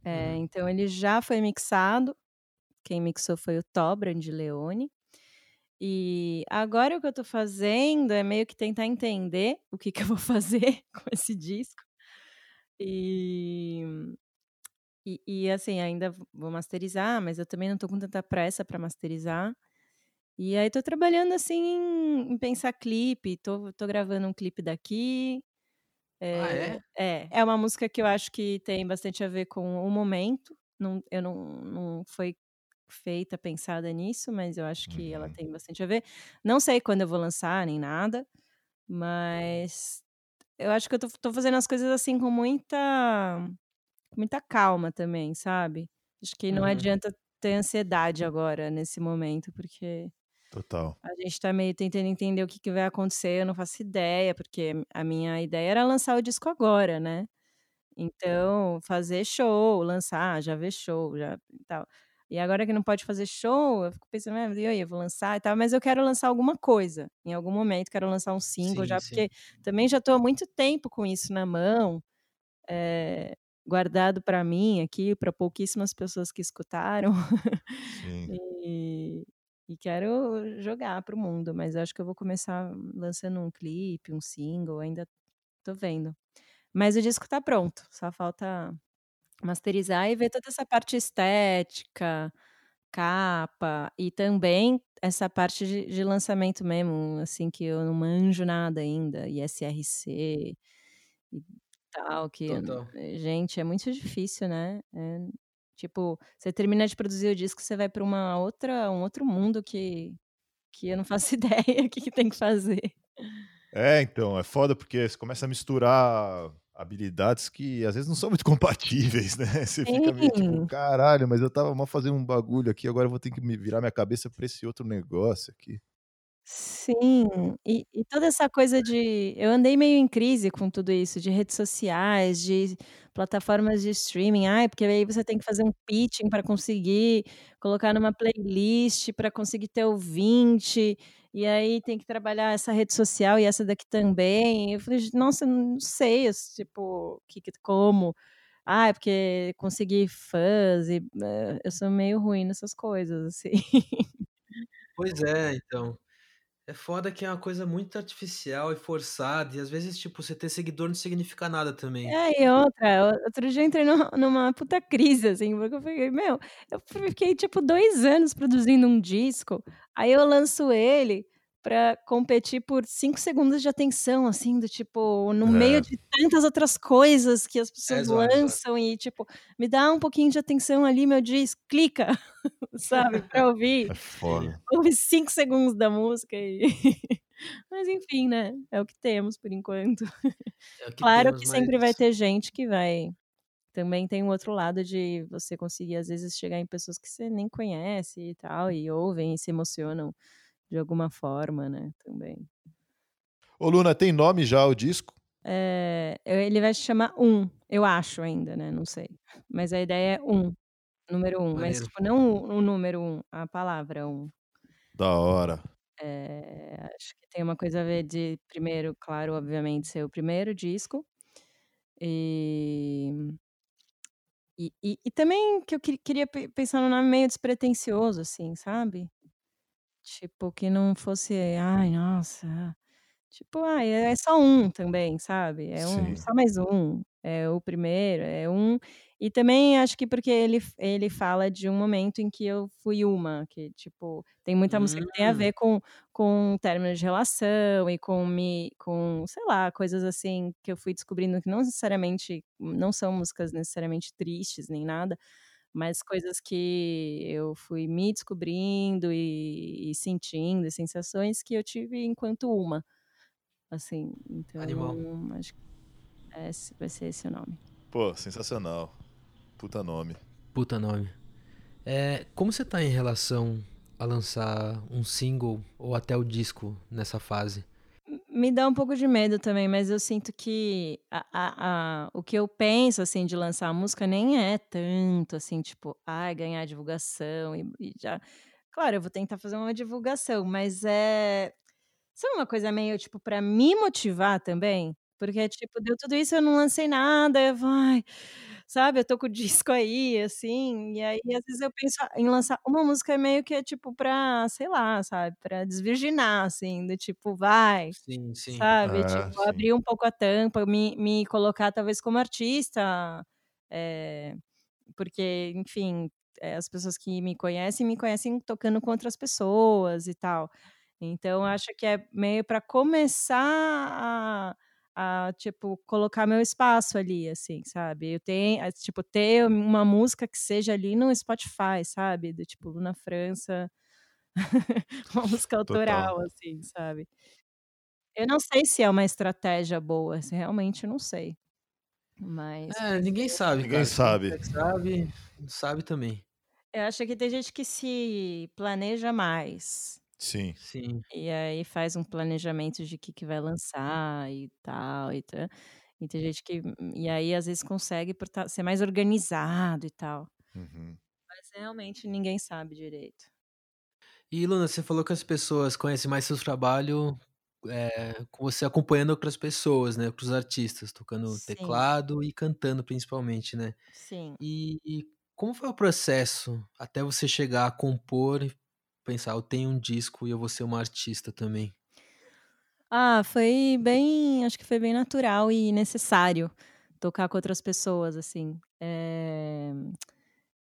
Uhum. 0.05 0.37
então 0.45 0.69
ele 0.69 0.87
já 0.87 1.23
foi 1.23 1.41
mixado, 1.41 2.15
quem 2.85 3.01
mixou 3.01 3.37
foi 3.37 3.59
o 3.59 3.65
Tó 3.73 3.95
Brandileone. 3.97 4.91
E 5.81 6.45
agora 6.51 6.97
o 6.97 7.01
que 7.01 7.07
eu 7.07 7.13
tô 7.13 7.25
fazendo 7.25 8.13
é 8.13 8.23
meio 8.23 8.47
que 8.47 8.57
tentar 8.57 8.87
entender 8.87 9.57
o 9.71 9.79
que 9.79 9.93
que 9.93 10.03
eu 10.03 10.07
vou 10.07 10.17
fazer 10.19 10.83
com 10.95 11.05
esse 11.13 11.35
disco. 11.35 11.83
E 12.81 13.83
e 15.27 15.45
e 15.47 15.51
assim, 15.51 15.81
ainda 15.81 16.11
vou 16.35 16.51
masterizar, 16.51 17.21
mas 17.23 17.39
eu 17.39 17.47
também 17.47 17.69
não 17.69 17.77
tô 17.79 17.89
com 17.89 17.99
tanta 17.99 18.23
pressa 18.23 18.65
pra 18.65 18.79
masterizar. 18.79 19.55
E 20.39 20.57
aí 20.57 20.71
tô 20.71 20.83
trabalhando, 20.83 21.35
assim, 21.35 21.55
em 21.57 22.33
em 22.35 22.39
pensar 22.39 22.73
clipe, 22.75 23.37
tô 23.39 23.73
tô 23.75 23.87
gravando 23.87 24.29
um 24.29 24.33
clipe 24.35 24.63
daqui. 24.63 25.43
Ah, 26.33 26.55
Eh 26.55 26.77
é? 26.77 26.83
é, 26.99 27.29
é 27.31 27.45
uma 27.45 27.57
música 27.59 27.89
que 27.89 28.03
eu 28.03 28.07
acho 28.07 28.31
que 28.33 28.61
tem 28.61 28.87
bastante 28.87 29.23
a 29.25 29.29
ver 29.29 29.47
com 29.47 29.85
o 29.87 29.91
momento, 29.91 30.57
não 30.79 31.03
eu 31.11 31.23
não 31.23 31.35
não 31.63 32.05
foi 32.07 32.37
feita 32.91 33.39
pensada 33.39 33.93
nisso, 33.93 34.33
mas 34.33 34.59
eu 34.59 34.65
acho 34.67 34.89
que 34.91 35.13
ela 35.15 35.29
Uhum. 35.29 35.37
tem 35.37 35.51
bastante 35.51 35.83
a 35.83 35.87
ver. 35.87 36.05
Não 36.45 36.61
sei 36.61 36.81
quando 36.81 37.03
eu 37.03 37.09
vou 37.09 37.19
lançar 37.19 37.67
nem 37.67 37.79
nada, 37.79 38.27
mas 38.89 40.03
eu 40.59 40.71
acho 40.73 40.89
que 40.89 40.95
eu 40.97 40.99
tô 41.01 41.09
tô 41.23 41.33
fazendo 41.35 41.57
as 41.59 41.67
coisas, 41.69 41.91
assim, 41.93 42.19
com 42.21 42.31
muita 42.31 42.77
muita 44.17 44.41
calma 44.41 44.93
também, 44.93 45.35
sabe. 45.35 45.91
Acho 46.23 46.35
que 46.37 46.53
não 46.53 46.65
Uhum. 46.65 46.65
adianta 46.65 47.11
ter 47.41 47.55
ansiedade 47.55 48.25
agora, 48.25 48.71
nesse 48.71 49.01
momento, 49.01 49.53
porque 49.53 50.09
Total. 50.53 50.99
a 51.05 51.11
gente 51.23 51.41
tá 51.41 51.53
meio 51.53 51.75
tentando 51.75 52.07
entender 52.09 52.43
o 52.45 52.49
que 52.49 52.61
que 52.61 52.73
vai 52.73 52.85
acontecer, 52.85 53.43
eu 53.43 53.47
não 53.47 53.55
faço 53.55 53.83
ideia, 53.83 54.35
porque 54.35 54.75
a 54.95 55.05
minha 55.05 55.43
ideia 55.43 55.71
era 55.73 55.85
lançar 55.87 56.17
o 56.19 56.23
disco 56.23 56.49
agora, 56.51 57.01
né. 57.01 57.27
Então, 57.97 58.81
fazer 58.83 59.25
show, 59.27 59.83
lançar, 59.83 60.43
já 60.43 60.57
ver 60.57 60.73
show, 60.73 61.17
já 61.19 61.39
e 61.53 61.65
tal. 61.67 61.87
E 62.31 62.39
agora 62.39 62.67
que 62.67 62.73
não 62.73 62.83
pode 62.83 63.05
fazer 63.05 63.27
show, 63.27 63.85
eu 63.85 63.93
fico 63.93 64.07
pensando: 64.11 64.37
"Ah, 64.39 64.55
e 64.55 64.67
aí, 64.67 64.81
eu 64.81 64.89
vou 64.89 64.99
lançar 64.99 65.37
e 65.37 65.41
tal", 65.41 65.57
mas 65.57 65.73
eu 65.73 65.81
quero 65.81 66.03
lançar 66.05 66.29
alguma 66.29 66.57
coisa, 66.59 67.09
em 67.25 67.35
algum 67.35 67.51
momento 67.53 67.91
quero 67.91 68.09
lançar 68.11 68.35
um 68.35 68.41
single 68.41 68.85
Sim, 68.85 68.89
já, 68.89 69.01
sim. 69.01 69.23
porque 69.23 69.31
também 69.63 69.89
já 69.89 70.01
tô 70.01 70.13
há 70.15 70.19
muito 70.19 70.47
tempo 70.47 70.91
com 70.91 71.07
isso 71.07 71.33
na 71.33 71.47
mão, 71.47 72.03
eh, 72.71 73.35
guardado 73.69 74.23
pra 74.23 74.45
mim 74.45 74.83
aqui, 74.83 75.17
pra 75.17 75.33
pouquíssimas 75.33 75.95
pessoas 75.95 76.33
que 76.33 76.43
escutaram. 76.43 77.13
Sim. 78.03 78.39
E 78.65 79.25
e 79.71 79.77
quero 79.79 80.61
jogar 80.63 81.03
para 81.03 81.15
o 81.15 81.19
mundo, 81.19 81.55
mas 81.55 81.77
acho 81.77 81.95
que 81.95 82.01
eu 82.03 82.07
vou 82.07 82.15
começar 82.15 82.73
lançando 82.95 83.41
um 83.41 83.51
clipe, 83.51 84.13
um 84.15 84.21
single, 84.21 84.81
ainda 84.81 85.07
tô 85.65 85.75
vendo. 85.75 86.17
Mas 86.75 86.97
o 86.97 87.03
disco 87.03 87.29
tá 87.29 87.41
pronto, 87.41 87.87
só 87.91 88.13
falta 88.13 88.75
masterizar 89.43 90.11
e 90.11 90.17
ver 90.17 90.31
toda 90.31 90.49
essa 90.49 90.67
parte 90.67 90.97
estética, 90.97 92.33
capa 92.93 93.93
e 93.99 94.11
também 94.13 94.81
essa 95.03 95.31
parte 95.31 95.67
de 95.67 95.87
de 95.87 96.05
lançamento 96.05 96.65
mesmo, 96.65 97.19
assim, 97.23 97.51
que 97.51 97.65
eu 97.65 97.85
não 97.85 97.95
manjo 97.95 98.45
nada 98.47 98.81
ainda, 98.83 99.29
ISRC 99.29 100.57
e 101.89 102.03
tal, 102.05 102.31
que 102.31 102.47
Total. 102.47 102.89
gente, 103.19 103.61
é 103.61 103.65
muito 103.65 103.91
difícil, 103.93 104.49
né. 104.49 104.81
Eh, 104.95 105.19
tipo, 105.77 106.19
você 106.39 106.53
termina 106.53 106.87
de 106.87 106.97
produzir 106.97 107.29
o 107.31 107.37
disco, 107.37 107.63
você 107.63 107.77
vai 107.77 107.89
pra 107.89 108.05
uma 108.05 108.39
outra 108.39 108.91
um 108.91 109.03
outro 109.03 109.25
mundo 109.27 109.63
que 109.63 110.15
que 110.73 110.89
eu 110.89 110.97
não 110.99 111.05
faço 111.05 111.35
ideia 111.37 111.87
o 111.87 111.91
que 111.91 112.01
que 112.03 112.13
tem 112.13 112.29
que 112.31 112.37
fazer. 112.37 112.81
É, 113.73 114.01
então, 114.01 114.39
é 114.39 114.43
foda 114.43 114.75
porque 114.75 115.07
você 115.09 115.17
começa 115.17 115.45
a 115.45 115.49
misturar 115.49 116.51
habilidades 116.75 117.49
que 117.51 117.85
às 117.85 117.95
vezes 117.95 118.09
não 118.09 118.15
são 118.17 118.31
muito 118.31 118.45
compatíveis, 118.45 119.37
né. 119.37 119.67
Você 119.67 119.85
fica 119.85 120.13
meio 120.13 120.31
tipo. 120.31 120.63
"Caralho, 120.67 121.29
mas 121.29 121.41
eu 121.41 121.49
estava 121.49 121.75
mó 121.75 121.85
fazendo 121.87 122.15
um 122.17 122.25
bagulho 122.25 122.71
aqui, 122.71 122.89
agora 122.89 123.07
eu 123.07 123.11
vou 123.11 123.19
ter 123.21 123.31
que 123.31 123.41
me 123.41 123.57
virar 123.57 123.81
minha 123.81 123.91
cabeça 123.93 124.31
pra 124.31 124.47
esse 124.47 124.67
outro 124.67 124.87
negócio 124.87 125.53
aqui". 125.53 125.81
Sim, 126.51 127.29
e 127.67 127.85
e 127.93 128.03
toda 128.07 128.25
essa 128.27 128.49
coisa 128.49 128.83
de 128.83 129.35
eu 129.37 129.51
andei 129.51 129.77
meio 129.77 129.99
em 129.99 130.09
crise 130.09 130.51
com 130.51 130.71
tudo 130.71 130.91
isso, 130.91 131.21
de 131.21 131.29
redes 131.29 131.55
sociais, 131.55 132.41
de 132.41 132.75
plataformas 133.13 133.83
de 133.83 133.91
streaming. 133.91 134.47
Ai, 134.47 134.67
porque 134.67 134.85
aí 134.87 135.05
você 135.05 135.23
tem 135.23 135.37
que 135.37 135.45
fazer 135.45 135.63
um 135.63 135.71
pitching 135.87 136.31
pra 136.31 136.43
conseguir 136.43 137.25
colocar 137.61 137.93
numa 137.93 138.15
playlist, 138.15 139.13
pra 139.13 139.31
conseguir 139.31 139.69
ter 139.69 139.85
ouvinte, 139.85 140.97
e 141.35 141.45
aí 141.47 141.83
tem 141.83 141.99
que 141.99 142.07
trabalhar 142.07 142.55
essa 142.55 142.73
rede 142.73 142.95
social 142.95 143.39
e 143.39 143.45
essa 143.45 143.63
daqui 143.63 143.85
também. 143.87 144.73
Eu 144.73 144.81
falei: 144.81 145.01
"Gen 145.01 145.11
nossa, 145.21 145.45
não 145.45 145.79
sei, 145.79 146.31
tipo, 146.57 147.23
que 147.29 147.43
como. 147.63 148.15
Ai, 148.67 148.93
porque 148.95 149.55
conseguir 149.57 150.09
fãs 150.09 150.89
e 150.91 150.99
hã, 151.23 151.59
eu 151.65 151.71
sou 151.73 151.91
meio 151.91 152.21
ruim 152.21 152.45
nessas 152.47 152.75
coisas, 152.75 153.27
assim". 153.27 153.51
Pois 154.97 155.23
é, 155.23 155.55
então. 155.57 155.99
É 156.69 156.75
foda 156.75 157.11
que 157.11 157.25
é 157.25 157.31
uma 157.31 157.41
coisa 157.41 157.65
muito 157.65 157.97
artificial 157.97 158.71
e 158.73 158.77
forçada 158.77 159.57
e 159.57 159.61
às 159.61 159.71
vezes, 159.71 159.97
tipo, 159.99 160.23
você 160.23 160.35
ter 160.35 160.51
seguidor 160.51 160.87
não 160.89 160.95
significa 160.95 161.49
nada 161.49 161.73
também. 161.73 162.15
É, 162.15 162.43
e 162.43 162.49
outra, 162.49 163.19
outro 163.25 163.51
dia 163.51 163.63
eu 163.63 163.67
entrei 163.67 163.85
numa 164.17 164.53
puta 164.53 164.81
crise, 164.81 165.29
assim, 165.29 165.57
porque 165.57 165.75
eu 165.75 165.83
fiquei: 165.83 166.11
"Meu", 166.11 166.39
eu 166.71 166.81
fiquei, 166.87 167.35
tipo, 167.35 167.61
2 167.61 168.05
anos 168.05 168.33
produzindo 168.35 168.87
um 168.87 169.01
disco, 169.01 169.63
aí 169.97 170.13
eu 170.13 170.25
lanço 170.25 170.71
ele 170.73 171.27
pra 171.63 171.97
competir 172.07 172.61
por 172.63 172.85
5 172.87 173.19
segundos 173.21 173.63
de 173.63 173.69
atenção, 173.69 174.27
assim, 174.27 174.59
do 174.61 174.69
tipo, 174.69 175.33
no 175.35 175.47
meio 175.47 175.81
É. 175.81 175.83
de 175.83 175.99
tantas 176.11 176.45
outras 176.45 176.77
coisas 176.79 177.47
que 177.47 177.59
as 177.61 177.71
pessoas 177.71 178.09
é 178.09 178.09
lançam 178.09 178.79
e, 178.79 178.97
tipo, 178.97 179.27
me 179.59 179.69
dá 179.69 179.93
um 179.93 179.99
pouquinho 179.99 180.31
de 180.31 180.39
atenção 180.39 180.85
ali, 180.85 181.07
meu 181.07 181.21
disco, 181.21 181.61
clica, 181.69 182.09
sabe, 182.77 183.23
pra 183.23 183.49
ouvir. 183.49 183.91
É 183.91 183.95
foda. 183.95 184.61
Ouve 184.73 184.93
5 184.95 185.31
segundos 185.33 185.75
da 185.77 185.91
música 185.91 186.37
e 186.37 186.63
mas 187.71 187.89
enfim, 187.89 188.29
né, 188.29 188.53
é 188.73 188.81
o 188.81 188.87
que 188.87 188.99
temos 189.01 189.39
por 189.39 189.53
enquanto. 189.53 190.05
É 190.81 190.93
que 190.93 191.05
Claro 191.05 191.33
temos, 191.33 191.43
que 191.43 191.47
mas 191.47 191.67
sempre 191.67 191.79
vai 191.79 191.95
ter 191.95 192.13
gente 192.13 192.53
que 192.53 192.67
vai 192.69 193.11
também 193.75 194.09
tem 194.09 194.23
um 194.25 194.29
outro 194.31 194.53
lado 194.53 194.85
de 194.85 195.25
você 195.31 195.57
conseguir, 195.57 195.97
às 195.97 196.09
vezes, 196.09 196.37
chegar 196.37 196.59
em 196.61 196.67
pessoas 196.67 196.99
que 196.99 197.09
você 197.09 197.31
nem 197.31 197.49
conhece 197.49 198.21
e 198.31 198.35
tal, 198.37 198.73
e 198.73 198.91
ouvem 198.91 199.35
e 199.35 199.39
se 199.39 199.51
emocionam 199.51 200.15
de 200.71 200.79
alguma 200.79 201.11
forma, 201.11 201.69
né, 201.69 201.93
também. 202.05 202.49
Ô 203.61 203.69
Luna, 203.71 203.93
tem 203.95 204.13
nome 204.13 204.45
já 204.45 204.65
o 204.67 204.75
disco? 204.75 205.13
Eh, 205.45 206.17
ele 206.25 206.61
vai 206.61 206.75
se 206.75 206.81
chamar 206.83 207.15
Um, 207.19 207.49
eu 207.69 207.85
acho 207.85 208.23
ainda, 208.23 208.57
né, 208.57 208.71
não 208.71 208.85
sei. 208.85 209.09
Mas 209.49 209.73
a 209.73 209.81
ideia 209.81 210.17
é 210.17 210.23
Um, 210.23 210.53
número 211.11 211.43
1, 211.43 211.57
mas, 211.57 211.81
tipo, 211.83 212.03
não 212.03 212.35
o 212.45 212.63
número 212.63 213.01
1, 213.03 213.23
a 213.33 213.47
palavra 213.49 214.09
Um. 214.09 214.31
Da 214.95 215.17
hora. 215.19 215.63
Eh, 216.01 216.77
acho 216.97 217.15
que 217.21 217.29
tem 217.31 217.43
uma 217.43 217.57
coisa 217.57 217.81
a 217.81 217.85
ver 217.85 218.05
de 218.05 218.39
primeiro, 218.49 218.95
claro, 219.01 219.35
obviamente, 219.35 219.89
ser 219.89 220.05
o 220.05 220.09
primeiro 220.11 220.55
disco. 220.55 221.05
E 222.01 223.13
e 224.59 224.73
e 224.83 224.99
e 225.07 225.11
também 225.13 225.61
que 225.67 225.75
eu 225.77 225.81
que 225.81 225.97
queria 225.99 226.27
pe 226.27 226.49
pensar 226.49 226.81
num 226.81 226.89
nome 226.89 227.09
meio 227.09 227.29
despretensioso, 227.29 228.21
assim, 228.21 228.55
sabe. 228.57 229.09
Tipo, 230.17 230.51
que 230.51 230.71
não 230.71 230.95
fosse: 230.95 231.35
"Ai, 231.61 231.91
nossa", 231.91 232.75
tipo, 233.31 233.61
ai, 233.65 233.89
é 233.91 234.15
só 234.17 234.39
um 234.41 234.71
também, 234.71 235.19
sabe. 235.19 235.71
É 235.71 235.87
um 235.89 236.15
Sim. 236.15 236.17
só 236.17 236.33
mais 236.35 236.57
um, 236.59 237.03
é 237.23 237.49
o 237.51 237.61
primeiro, 237.61 238.23
é 238.25 238.49
um 238.49 238.79
e 239.21 239.31
também 239.31 239.79
acho 239.79 239.99
que 239.99 240.07
porque 240.07 240.31
ele 240.31 240.59
ele 240.79 241.11
fala 241.11 241.51
de 241.51 241.69
um 241.69 241.75
momento 241.75 242.21
em 242.21 242.31
que 242.31 242.45
eu 242.47 242.69
fui 242.83 243.05
uma, 243.05 243.45
que, 243.51 243.71
tipo, 243.73 244.25
tem 244.45 244.55
muita 244.57 244.81
música 244.81 245.05
que 245.05 245.13
tem 245.13 245.27
a 245.27 245.33
Hum. 245.33 245.35
ver 245.35 245.53
com 245.55 245.81
com 246.13 246.57
término 246.61 246.95
de 246.95 247.03
relação 247.05 247.91
e 247.91 247.99
com 247.99 248.25
me 248.27 248.71
com, 248.79 249.25
sei 249.29 249.45
lá, 249.47 249.71
coisas 249.73 250.05
assim 250.05 250.53
que 250.63 250.73
eu 250.73 250.77
fui 250.77 250.95
descobrindo 250.95 251.41
que 251.43 251.51
não 251.51 251.59
necessariamente 251.59 252.43
não 252.59 252.93
são 252.93 253.13
músicas 253.13 253.53
necessariamente 253.53 254.13
tristes 254.17 254.69
nem 254.69 254.85
nada, 254.87 255.19
mas 255.79 256.03
coisas 256.03 256.41
que 256.41 257.25
eu 257.29 257.55
fui 257.55 257.87
me 257.89 258.13
descobrindo 258.13 259.13
e 259.13 259.91
e 259.91 259.95
sentindo, 259.95 260.67
e 260.67 260.73
sensações 260.73 261.43
que 261.43 261.55
eu 261.55 261.63
tive 261.65 262.05
enquanto 262.05 262.51
uma, 262.53 262.85
assim. 263.71 264.13
Animal. 264.59 264.97
Então, 264.97 265.33
acho 265.39 265.55
que 265.55 265.61
esse 266.49 266.75
vai 266.79 266.89
ser 266.91 267.07
esse 267.07 267.29
o 267.29 267.31
nome. 267.33 267.59
Pô, 267.91 268.15
sensacional. 268.15 268.95
Puta 269.59 269.83
nome. 269.83 270.17
Puta 270.55 270.79
nome. 270.79 271.11
Eh, 271.87 272.27
como 272.35 272.53
você 272.53 272.65
tá 272.65 272.83
em 272.83 272.91
relação 272.91 273.65
a 273.99 274.05
lançar 274.05 274.83
um 274.91 275.05
single 275.05 275.63
ou 275.79 275.95
até 275.95 276.17
o 276.17 276.25
disco 276.25 276.77
nessa 276.91 277.19
fase? 277.21 277.65
Me 278.39 278.53
dá 278.53 278.69
um 278.69 278.73
pouco 278.75 278.95
de 278.95 279.09
medo 279.09 279.37
também, 279.37 279.67
mas 279.67 279.91
eu 279.91 279.99
sinto 279.99 280.33
que 280.33 281.01
a 281.11 281.27
a 281.33 282.05
a 282.07 282.11
o 282.15 282.23
que 282.23 282.37
eu 282.37 282.47
penso, 282.47 283.03
assim, 283.03 283.27
de 283.27 283.35
lançar 283.35 283.67
a 283.67 283.73
música 283.75 284.07
nem 284.07 284.39
é 284.41 284.57
tanto, 284.59 285.35
assim, 285.35 285.61
tipo, 285.61 285.97
ai, 286.07 286.37
ganhar 286.37 286.65
divulgação 286.65 287.57
e 287.57 287.63
e 287.81 287.93
já 288.01 288.21
claro, 288.71 288.95
eu 288.97 289.01
vou 289.01 289.11
tentar 289.11 289.39
fazer 289.39 289.57
uma 289.57 289.75
divulgação, 289.75 290.45
mas, 290.45 290.85
eh, 290.85 291.53
sabe 292.15 292.35
uma 292.37 292.47
coisa 292.47 292.73
meio, 292.73 292.99
tipo, 292.99 293.21
pra 293.21 293.43
me 293.43 293.75
motivar 293.77 294.41
também? 294.41 294.97
Porque, 295.19 295.49
tipo, 295.49 295.81
deu 295.83 295.97
tudo 295.99 296.15
isso, 296.17 296.35
eu 296.37 296.43
não 296.43 296.57
lancei 296.57 296.89
nada, 296.89 297.41
eu 297.41 297.57
vou: 297.57 297.71
"Ai", 297.71 298.05
sabe, 298.69 299.01
eu 299.01 299.07
tô 299.07 299.19
com 299.19 299.27
o 299.27 299.31
disco 299.31 299.73
aí, 299.73 300.21
assim, 300.23 300.95
e 300.95 301.03
aí 301.03 301.21
às 301.37 301.43
vezes 301.47 301.63
eu 301.63 301.73
penso 301.75 301.97
em 302.17 302.29
lançar 302.31 302.61
uma 302.67 302.85
música 302.85 303.19
meio 303.19 303.45
que 303.45 303.55
é, 303.55 303.63
tipo, 303.65 303.95
pra, 303.95 304.49
sei 304.51 304.69
lá, 304.69 305.03
sabe, 305.05 305.37
pra 305.41 305.65
desvirginar, 305.65 306.47
assim, 306.47 306.87
do 306.87 306.97
tipo: 306.99 307.35
"Vai", 307.37 307.93
Sim, 307.93 308.35
sim. 308.35 308.79
sabe, 308.83 309.05
É, 309.05 309.05
tipo, 309.05 309.31
sim. 309.33 309.49
abrir 309.49 309.73
um 309.75 309.83
pouco 309.83 310.07
a 310.07 310.13
tampa, 310.13 310.67
me 310.67 310.97
me 310.97 311.27
colocar 311.27 311.73
talvez 311.73 312.01
como 312.01 312.19
artista, 312.19 313.25
eh, 313.71 314.37
porque, 314.97 315.53
enfim, 315.57 316.11
eh, 316.43 316.57
as 316.57 316.69
pessoas 316.69 316.99
que 316.99 317.23
me 317.23 317.37
conhecem, 317.37 317.87
me 317.87 317.97
conhecem 317.97 318.41
tocando 318.41 318.81
com 318.81 318.91
outras 318.93 319.17
pessoas 319.17 320.07
e 320.09 320.15
tal. 320.15 320.51
Então 321.01 321.45
acho 321.45 321.67
que 321.79 321.87
é 321.87 322.07
meio 322.13 322.45
pra 322.45 322.61
começar 322.61 323.39
a 323.41 324.57
a, 324.99 325.33
tipo, 325.39 325.77
colocar 325.87 326.27
meu 326.27 326.41
espaço 326.41 326.99
ali, 326.99 327.29
assim, 327.31 327.63
sabe. 327.65 328.15
Eu 328.15 328.21
ten 328.21 328.61
eh, 328.63 328.73
tipo, 328.73 329.03
ter 329.05 329.47
uma 329.47 329.85
música 329.85 330.27
que 330.29 330.39
seja 330.39 330.73
ali 330.75 330.97
no 330.97 331.15
Spotify, 331.15 331.85
sabe, 331.85 332.33
do 332.33 332.45
tipo 332.47 332.71
Luna 332.71 332.95
França, 332.95 333.71
uma 335.15 335.27
música 335.29 335.57
Total. 335.65 336.09
autoral, 336.09 336.21
assim, 336.21 336.63
sabe. 336.63 337.07
Eu 338.17 338.27
não 338.27 338.39
sei 338.41 338.65
se 338.67 338.83
é 338.83 338.91
uma 338.91 339.05
estratégia 339.05 339.81
boa, 339.81 340.21
se 340.23 340.35
realmente 340.35 340.85
eu 340.85 340.91
não 340.91 340.99
sei. 340.99 341.37
Mas 342.21 342.77
É, 342.81 343.01
ninguém 343.01 343.29
sabe, 343.29 343.65
Ninguém 343.65 343.85
cara. 343.85 343.85
sabe. 343.85 344.37
Quem 344.37 344.43
sabe, 344.43 345.13
sabe 345.49 345.83
também. 345.83 346.25
eu 346.73 346.83
acho 346.83 347.07
que 347.07 347.17
tem 347.17 347.31
gente 347.31 347.53
que 347.53 347.65
se 347.65 348.51
planeja 348.57 349.13
mais. 349.13 350.01
Sim. 350.19 350.55
Sim. 350.55 351.05
E 351.15 351.31
aí 351.31 351.65
faz 351.65 351.97
um 351.97 352.05
planejamento 352.05 352.85
de 352.85 352.99
que 352.99 353.13
que 353.13 353.25
vai 353.27 353.41
lançar 353.41 354.31
e 354.33 354.51
tal, 354.63 355.13
e 355.13 355.23
tã 355.23 355.49
e 356.01 356.07
tem 356.09 356.21
gente 356.23 356.43
que 356.45 356.63
e 356.95 357.09
aí 357.09 357.35
às 357.35 357.47
vezes 357.47 357.63
consegue 357.63 358.15
por 358.15 358.29
tá 358.29 358.49
ser 358.49 358.63
mais 358.63 358.81
organizado 358.83 359.87
e 359.87 359.91
tal. 359.91 360.29
Uhum. 360.55 360.99
Mas 361.29 361.51
realmente 361.55 362.07
ninguém 362.09 362.39
sabe 362.39 362.75
direito. 362.75 363.31
E 364.31 364.47
Luna, 364.47 364.69
você 364.69 364.83
falou 364.83 365.03
que 365.05 365.13
as 365.13 365.23
pessoas 365.23 365.75
conhecem 365.77 366.11
mais 366.11 366.25
seu 366.27 366.37
trabalho 366.39 367.19
é, 367.67 368.25
com 368.31 368.45
você 368.45 368.65
acompanhando 368.65 369.11
outras 369.11 369.37
pessoas, 369.39 369.97
né? 369.97 370.07
Outros 370.07 370.31
artistas, 370.33 370.93
tocando 370.93 371.41
Sim. 371.43 371.85
teclado 371.87 372.23
e 372.23 372.31
cantando 372.33 372.85
principalmente, 372.85 373.57
né? 373.57 373.75
Sim. 373.93 374.39
E, 374.41 374.81
e 374.85 375.07
como 375.37 375.55
foi 375.55 375.69
o 375.69 375.75
processo 375.75 376.65
até 376.79 377.03
você 377.03 377.29
chegar 377.29 377.67
a 377.67 377.73
compor 377.73 378.43
pensar, 379.13 379.33
eu 379.33 379.43
tenho 379.43 379.71
um 379.71 379.79
disco 379.79 380.27
e 380.27 380.31
eu 380.31 380.39
vou 380.39 380.49
ser 380.49 380.65
uma 380.65 380.79
artista 380.81 381.33
também? 381.33 381.75
Ah, 382.91 383.23
foi 383.25 383.77
bem 383.81 384.45
acho 384.47 384.59
que 384.59 384.65
foi 384.65 384.79
bem 384.79 384.95
natural 384.95 385.53
e 385.53 385.71
necessário 385.73 386.51
tocar 386.99 387.29
com 387.29 387.37
outras 387.37 387.61
pessoas, 387.61 388.17
assim. 388.17 388.59
Eh, 388.81 389.73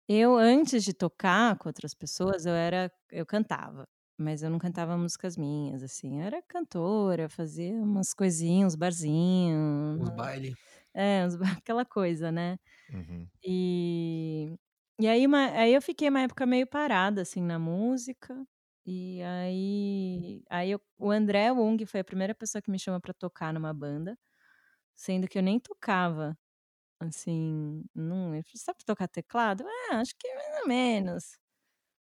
eu 0.08 0.36
antes 0.38 0.84
de 0.84 0.94
tocar 0.94 1.58
com 1.58 1.70
outras 1.70 1.94
pessoas, 1.94 2.46
eu 2.46 2.54
era 2.54 2.92
eu 3.12 3.26
cantava, 3.26 3.88
mas 4.18 4.42
eu 4.44 4.50
não 4.50 4.60
cantava 4.60 4.98
músicas 4.98 5.38
minhas, 5.38 5.84
assim, 5.84 6.20
eu 6.20 6.26
era 6.26 6.42
cantora, 6.44 7.30
fazia 7.30 7.74
umas 7.74 8.14
coisinhas, 8.14 8.74
uns 8.74 8.76
barzinhos, 8.76 10.00
Uns 10.00 10.10
baile? 10.10 10.58
é, 10.96 11.24
aquela 11.64 11.86
coisa, 11.86 12.32
né. 12.32 12.58
Uhum. 12.90 13.30
E 13.44 14.58
e 15.00 15.08
aí 15.08 15.26
uma 15.26 15.48
aí 15.52 15.74
eu 15.74 15.82
fiquei 15.82 16.10
uma 16.10 16.22
época 16.22 16.46
meio 16.46 16.68
parada, 16.68 17.22
assim, 17.24 17.42
na 17.42 17.60
música, 17.60 18.46
e 18.86 19.22
aí 19.24 20.44
aí 20.50 20.72
eu 20.72 20.82
o 21.00 21.12
André 21.12 21.52
Wung 21.52 21.86
foi 21.86 22.02
a 22.02 22.04
primeira 22.04 22.36
pessoa 22.36 22.62
que 22.62 22.72
me 22.72 22.80
chamou 22.80 23.00
pra 23.02 23.14
tocar 23.14 23.54
numa 23.54 23.74
banda, 23.74 24.18
sendo 24.96 25.28
que 25.28 25.38
eu 25.40 25.44
nem 25.44 25.60
tocava, 25.60 26.38
assim, 27.00 27.84
não 27.96 28.34
ele 28.36 28.44
falou: 28.44 28.54
"Sabe 28.58 28.86
tocar 28.86 29.08
teclado?" 29.10 29.66
"Ah, 29.92 29.98
acho 30.02 30.14
que 30.20 30.34
mais 30.36 30.62
ou 30.64 30.68
menos." 30.70 31.40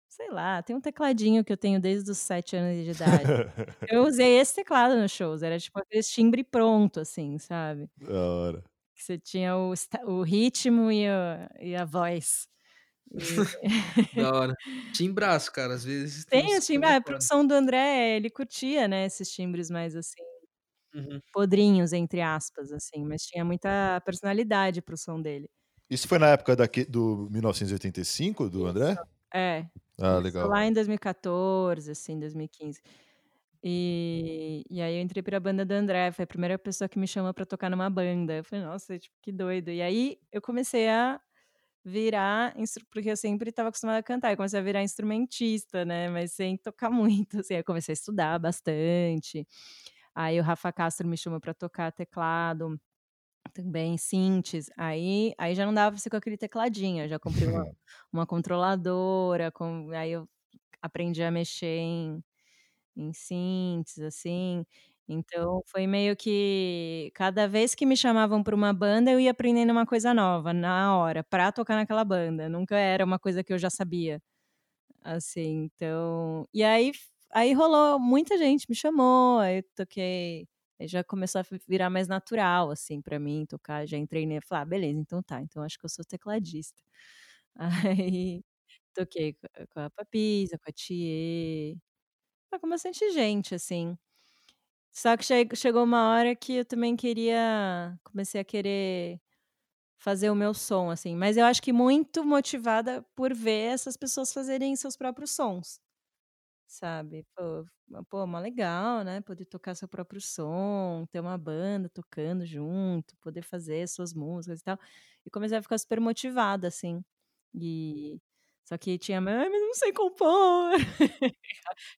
Sei 0.10 0.30
lá, 0.32 0.64
tem 0.64 0.76
um 0.76 0.82
tecladinho 0.82 1.44
que 1.46 1.54
eu 1.54 1.58
tenho 1.58 1.82
desde 1.82 2.12
os 2.12 2.20
7 2.20 2.56
anos 2.56 2.84
de 2.86 2.92
idade. 2.92 3.44
Eu 3.90 4.04
usei 4.06 4.40
esse 4.40 4.56
teclado 4.56 4.96
nos 4.98 5.12
shows, 5.12 5.44
era 5.44 5.60
tipo 5.60 5.80
aqueles 5.80 6.10
timbre 6.10 6.44
pronto, 6.44 7.00
assim, 7.02 7.38
sabe. 7.40 7.90
Da 7.98 8.14
hora. 8.20 8.64
Que 8.96 9.04
você 9.04 9.18
tinha 9.18 9.58
o 9.58 9.74
o 10.06 10.22
ritmo 10.24 10.92
e 10.92 11.08
a 11.08 11.50
e 11.60 11.76
a 11.76 11.84
voz. 11.86 12.48
Da 14.16 14.32
hora. 14.34 14.54
Timbraço, 14.92 15.52
cara, 15.52 15.74
às 15.76 15.84
vezes 15.84 16.26
tem 16.26 16.42
Tem 16.42 16.58
os 16.58 16.68
ah, 16.84 16.98
a 16.98 17.02
produção 17.02 17.46
do 17.46 17.54
André, 17.54 18.16
ele 18.18 18.30
curtia, 18.30 18.88
né, 18.88 19.06
esses 19.06 19.30
timbres 19.32 19.70
mais, 19.70 19.96
assim, 19.96 20.22
Uhum. 20.94 21.24
"podrinhos", 21.34 21.94
entre 21.94 22.22
aspas, 22.22 22.72
assim, 22.72 23.04
mas 23.06 23.24
tinha 23.26 23.44
muita 23.44 24.00
personalidade 24.06 24.82
para 24.82 24.94
o 24.96 24.98
som 24.98 25.20
dele. 25.22 25.50
Isso 25.90 26.08
foi 26.08 26.18
na 26.18 26.30
época 26.30 26.56
daque 26.56 26.86
do 26.86 27.28
1985, 27.30 28.50
do 28.50 28.66
André? 28.66 28.98
Isso. 28.98 29.34
É. 29.34 29.68
Ah, 30.00 30.20
legal. 30.20 30.54
lá 30.54 30.66
em 30.66 30.74
2014, 30.74 31.92
assim, 31.92 32.20
2015. 32.20 32.82
E 33.64 34.64
e 34.70 34.82
aí 34.82 34.96
eu 34.98 35.02
entrei 35.04 35.24
pra 35.24 35.40
banda 35.40 35.66
do 35.66 35.74
André, 35.74 36.12
foi 36.14 36.24
a 36.26 36.28
primeira 36.28 36.60
pessoa 36.60 36.90
que 36.90 37.00
me 37.00 37.08
chamou 37.08 37.34
pra 37.34 37.46
tocar 37.46 37.70
numa 37.72 37.90
banda. 37.90 38.36
Eu 38.38 38.44
falei: 38.46 38.66
"Nossa, 38.66 39.00
tipo, 39.00 39.16
que 39.22 39.32
doido." 39.34 39.70
E 39.72 39.82
aí 39.82 40.20
eu 40.32 40.42
comecei 40.42 40.90
a 40.90 41.22
virar 41.86 42.56
porque 42.92 43.12
eu 43.12 43.18
sempre 43.18 43.50
estava 43.50 43.70
acostumada 43.70 44.00
a 44.00 44.04
cantar, 44.04 44.32
eu 44.32 44.38
comecei 44.38 44.60
a 44.60 44.64
virar 44.64 44.84
instrumentista, 44.84 45.86
né, 45.86 46.10
mas 46.10 46.34
sem 46.34 46.58
tocar 46.58 46.90
muito, 46.92 47.40
assim. 47.42 47.56
Eu 47.56 47.64
comecei 47.64 47.94
a 47.94 47.96
estudar 47.96 48.40
bastante, 48.40 49.48
aí 50.16 50.40
o 50.40 50.44
Rafa 50.44 50.72
Castro 50.74 51.08
me 51.08 51.18
chamou 51.18 51.40
pra 51.42 51.54
tocar 51.54 51.92
teclado, 51.92 52.80
também 53.54 53.98
sintes, 53.98 54.68
aí 54.78 55.34
aí 55.40 55.56
já 55.56 55.66
não 55.66 55.74
dava 55.74 55.92
pra 55.94 56.00
ser 56.02 56.10
com 56.12 56.18
aquele 56.18 56.38
tecladinho, 56.38 57.04
eu 57.06 57.10
já 57.10 57.20
comprei 57.20 57.48
uma 57.48 57.66
uma 58.14 58.26
controladora, 58.28 59.52
com 59.52 59.90
aí 59.94 60.12
eu 60.14 60.28
aprendi 60.82 61.24
a 61.24 61.32
mexer 61.32 61.80
em 61.80 62.24
em 62.96 63.14
sintes, 63.14 64.00
assim. 64.00 64.66
Então 65.10 65.62
foi 65.68 65.86
meio 65.86 66.16
que 66.16 67.12
cada 67.14 67.46
vez 67.48 67.76
que 67.76 67.86
me 67.86 67.98
chamavam 67.98 68.42
pra 68.42 68.56
uma 68.56 68.72
banda, 68.74 69.12
eu 69.12 69.20
ia 69.20 69.32
aprendendo 69.32 69.72
uma 69.72 69.86
coisa 69.86 70.14
nova, 70.14 70.54
na 70.54 70.96
hora, 70.98 71.24
pra 71.24 71.52
tocar 71.52 71.76
naquela 71.76 72.06
banda, 72.06 72.48
nunca 72.48 72.78
era 72.78 73.04
uma 73.04 73.20
coisa 73.20 73.44
que 73.44 73.52
eu 73.52 73.58
já 73.60 73.70
sabia, 73.70 74.22
assim, 75.04 75.70
então 75.76 76.48
e 76.54 76.64
aí 76.64 76.92
aí 77.34 77.54
rolou, 77.54 78.00
muita 78.00 78.38
gente 78.38 78.66
me 78.70 78.76
chamou, 78.76 79.40
aí 79.40 79.58
eu 79.60 79.64
toquei 79.76 80.48
aí 80.80 80.88
já 80.88 81.04
começou 81.04 81.42
a 81.42 81.46
virar 81.68 81.90
mais 81.90 82.08
natural, 82.08 82.72
assim, 82.72 83.02
pra 83.02 83.20
mim 83.20 83.46
tocar, 83.48 83.88
já 83.88 83.98
entrei 83.98 84.26
ne 84.26 84.42
falei: 84.42 84.64
"Ah, 84.64 84.66
beleza, 84.66 85.00
então 85.00 85.24
tá, 85.24 85.42
então 85.42 85.64
acho 85.64 85.80
que 85.80 85.86
eu 85.86 85.90
sou 85.90 86.06
tecladista." 86.06 86.82
Aí 88.00 88.44
toquei 88.96 89.36
com 89.74 89.80
a 89.82 89.90
Papisa, 89.92 90.58
com 90.60 90.70
a 90.72 90.74
ah, 92.52 92.60
com 92.60 92.70
bastante 92.70 93.12
gente, 93.14 93.56
assim. 93.56 93.98
Só 94.96 95.18
que 95.18 95.24
che 95.26 95.48
chegou 95.56 95.84
uma 95.84 96.10
hora 96.12 96.36
que 96.36 96.54
eu 96.58 96.66
também 96.66 96.96
queria 96.96 97.98
comecei 98.04 98.40
a 98.42 98.44
querer 98.46 99.20
fazer 100.00 100.30
o 100.32 100.36
meu 100.36 100.54
som, 100.54 100.90
assim, 100.92 101.16
mas 101.16 101.38
eu 101.38 101.46
acho 101.46 101.62
que 101.62 101.74
muito 101.74 102.26
motivada 102.26 103.04
por 103.16 103.34
ver 103.34 103.74
essas 103.74 103.98
pessoas 103.98 104.34
fazerem 104.34 104.76
seus 104.76 104.98
próprios 104.98 105.32
sons, 105.32 105.80
sabe. 106.68 107.26
Pô 107.36 107.66
pô, 108.10 108.28
mó 108.28 108.40
legal, 108.40 109.04
né, 109.04 109.22
poder 109.22 109.46
tocar 109.46 109.76
seu 109.76 109.88
próprio 109.88 110.22
som, 110.22 111.06
ter 111.12 111.20
uma 111.22 111.38
banda 111.38 111.90
tocando 111.90 112.46
junto, 112.46 113.16
poder 113.22 113.44
fazer 113.44 113.88
suas 113.90 114.14
músicas 114.14 114.62
e 114.62 114.64
tal. 114.64 114.80
E 115.26 115.30
comecei 115.32 115.58
a 115.58 115.62
ficar 115.64 115.78
super 115.80 116.00
motivada, 116.02 116.68
assim. 116.70 117.04
E 117.56 118.20
só 118.66 118.78
que 118.78 118.98
tinha: 118.98 119.20
"Ai, 119.20 119.50
mas 119.50 119.62
não 119.62 119.74
sei 119.74 119.94
compor." 119.94 120.72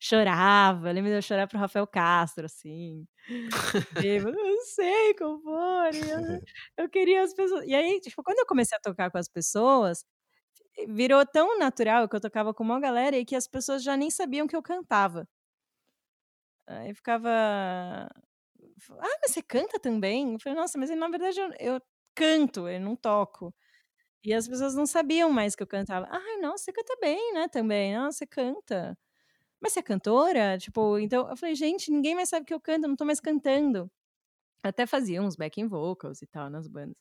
Chorava, 0.01 0.89
eu 0.89 0.93
lembro 0.93 1.11
de 1.11 1.17
eu 1.17 1.21
chorar 1.21 1.47
para 1.47 1.57
o 1.57 1.61
Rafael 1.61 1.87
Castro, 1.87 2.45
assim, 2.45 3.07
"Eu 3.99 4.23
não 4.33 4.61
sei 4.65 5.13
compor 5.15 5.95
eu 5.95 6.41
eu 6.85 6.89
queria 6.89 7.23
as 7.23 7.33
pessoas" 7.33 7.65
e 7.67 7.75
aí, 7.75 7.99
tipo, 8.01 8.23
quando 8.23 8.39
eu 8.39 8.45
comecei 8.47 8.77
a 8.77 8.81
tocar 8.81 9.11
com 9.11 9.17
as 9.19 9.29
pessoas, 9.29 10.05
virou 10.89 11.25
tão 11.27 11.59
natural 11.59 12.09
que 12.09 12.15
eu 12.17 12.21
tocava 12.21 12.53
com 12.53 12.63
maior 12.65 12.81
galera 12.81 13.17
e 13.17 13.25
que 13.25 13.35
as 13.37 13.47
pessoas 13.47 13.83
já 13.83 13.97
nem 13.97 14.11
sabiam 14.11 14.47
que 14.47 14.55
eu 14.57 14.63
cantava. 14.63 15.27
Aí 16.67 16.93
ficava 16.95 17.29
"Ah, 18.99 19.17
mas 19.21 19.31
você 19.31 19.41
canta 19.41 19.79
também?" 19.79 20.33
Eu 20.33 20.39
falei: 20.39 20.57
"Nossa, 20.59 20.77
mas 20.77 20.89
na 20.91 21.07
verdade 21.09 21.39
eu 21.39 21.51
eu 21.59 21.81
canto, 22.15 22.67
eu 22.69 22.79
não 22.79 22.95
toco." 22.95 23.53
E 24.25 24.33
as 24.33 24.47
pessoas 24.47 24.75
não 24.75 24.85
sabiam 24.87 25.29
mais 25.31 25.55
que 25.55 25.61
eu 25.63 25.67
cantava. 25.67 26.07
"Ai, 26.09 26.37
nossa, 26.41 26.65
você 26.65 26.73
canta 26.73 26.95
bem, 27.01 27.33
né, 27.33 27.47
também. 27.47 27.95
Nossa, 27.95 28.19
você 28.19 28.27
canta. 28.27 28.97
Mas 29.61 29.73
você 29.73 29.79
é 29.81 29.83
cantora?" 29.83 30.57
Tipo, 30.59 30.99
então 30.99 31.29
eu 31.29 31.37
falei: 31.37 31.55
"Gente, 31.55 31.91
ninguém 31.91 32.15
mais 32.15 32.29
sabe 32.29 32.45
que 32.45 32.53
eu 32.53 32.61
canto, 32.61 32.87
não 32.87 32.95
tô 32.97 33.05
mais 33.05 33.19
cantando." 33.21 33.91
Até 34.63 34.87
fazia 34.87 35.21
uns 35.23 35.35
backing 35.37 35.67
vocals 35.67 36.21
e 36.21 36.27
tal 36.27 36.49
nas 36.49 36.67
bandas. 36.67 36.95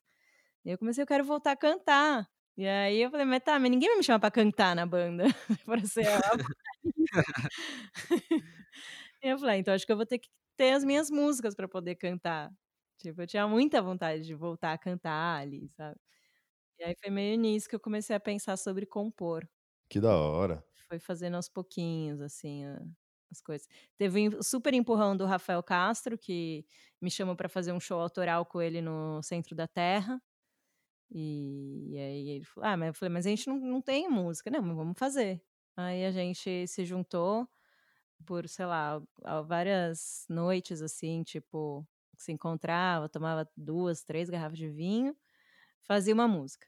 E 0.65 0.71
eu 0.73 0.79
comecei: 0.79 1.03
"Eu 1.03 1.09
quero 1.09 1.25
voltar 1.25 1.53
a 1.53 1.57
cantar." 1.57 2.29
E 2.57 2.67
aí 2.69 3.01
eu 3.03 3.11
falei: 3.11 3.27
"Mas 3.27 3.43
tá, 3.45 3.59
mas 3.61 3.71
ninguém 3.71 3.89
vai 3.91 3.99
me 3.99 4.05
chamar 4.05 4.21
pra 4.21 4.31
cantar 4.33 4.77
na 4.77 4.87
banda, 4.87 5.25
pra 5.67 5.85
ser 5.87 6.09
a 6.09 6.21
vocalista." 6.21 6.49
E 9.23 9.29
eu 9.31 9.39
falei: 9.39 9.57
"Ah, 9.57 9.59
então 9.59 9.75
acho 9.75 9.87
que 9.87 9.93
eu 9.93 9.97
vou 9.97 10.07
ter 10.07 10.19
que 10.21 10.29
ter 10.57 10.73
as 10.73 10.85
minhas 10.85 11.11
músicas 11.11 11.55
pra 11.57 11.69
poder 11.69 11.97
cantar." 11.97 12.53
Tipo, 12.99 13.23
eu 13.23 13.27
tinha 13.27 13.49
muita 13.49 13.83
vontade 13.83 14.25
de 14.25 14.35
voltar 14.35 14.73
a 14.75 14.79
cantar 14.79 15.41
ali, 15.43 15.69
sabe. 15.71 15.99
E 16.79 16.85
aí 16.85 16.95
foi 17.01 17.11
meio 17.11 17.39
nisso 17.39 17.69
que 17.69 17.75
eu 17.77 17.81
comecei 17.81 18.15
a 18.17 18.21
pensar 18.21 18.57
sobre 18.57 18.87
compor. 18.87 19.49
Que 19.91 20.01
da 20.01 20.15
hora. 20.17 20.65
Foi 20.89 20.99
fazendo 20.99 21.37
aos 21.37 21.49
pouquinhos, 21.49 22.21
assim, 22.21 22.65
as 23.31 23.41
coisas. 23.41 23.67
Teve 23.97 24.29
o 24.29 24.43
super 24.43 24.75
empurrão 24.75 25.17
do 25.17 25.25
Rafael 25.27 25.63
Castro, 25.63 26.19
que 26.19 26.67
me 27.01 27.11
chamou 27.11 27.37
pra 27.37 27.49
fazer 27.49 27.73
um 27.73 27.81
show 27.81 28.01
autoral 28.01 28.45
com 28.47 28.61
ele 28.61 28.81
no 28.83 29.23
Centro 29.23 29.55
da 29.55 29.67
Terra. 29.69 30.21
E 31.11 31.97
aí 31.99 32.31
ele 32.31 32.45
falou: 32.45 32.69
"Ah, 32.71 32.77
mas" 32.77 32.89
eu 32.89 32.95
falei: 32.95 33.13
"Mas 33.15 33.27
a 33.27 33.31
gente 33.31 33.49
não 33.49 33.59
não 33.59 33.83
tem 33.83 34.09
música." 34.11 34.51
"Não, 34.51 34.63
mas 34.63 34.77
vamos 34.77 34.99
fazer." 34.99 35.43
Aí 35.77 36.05
a 36.07 36.13
gente 36.13 36.67
se 36.69 36.85
juntou 36.87 37.49
por, 38.27 38.49
sei 38.49 38.67
lá, 38.67 39.03
várias 39.47 40.27
noites, 40.31 40.83
assim, 40.83 41.23
tipo, 41.25 41.87
se 42.19 42.33
encontrava, 42.33 43.09
tomava 43.09 43.49
2, 43.57 44.05
3 44.05 44.31
garrafas 44.31 44.59
de 44.59 44.69
vinho, 44.71 45.17
fazia 45.85 46.15
uma 46.15 46.29
música. 46.29 46.67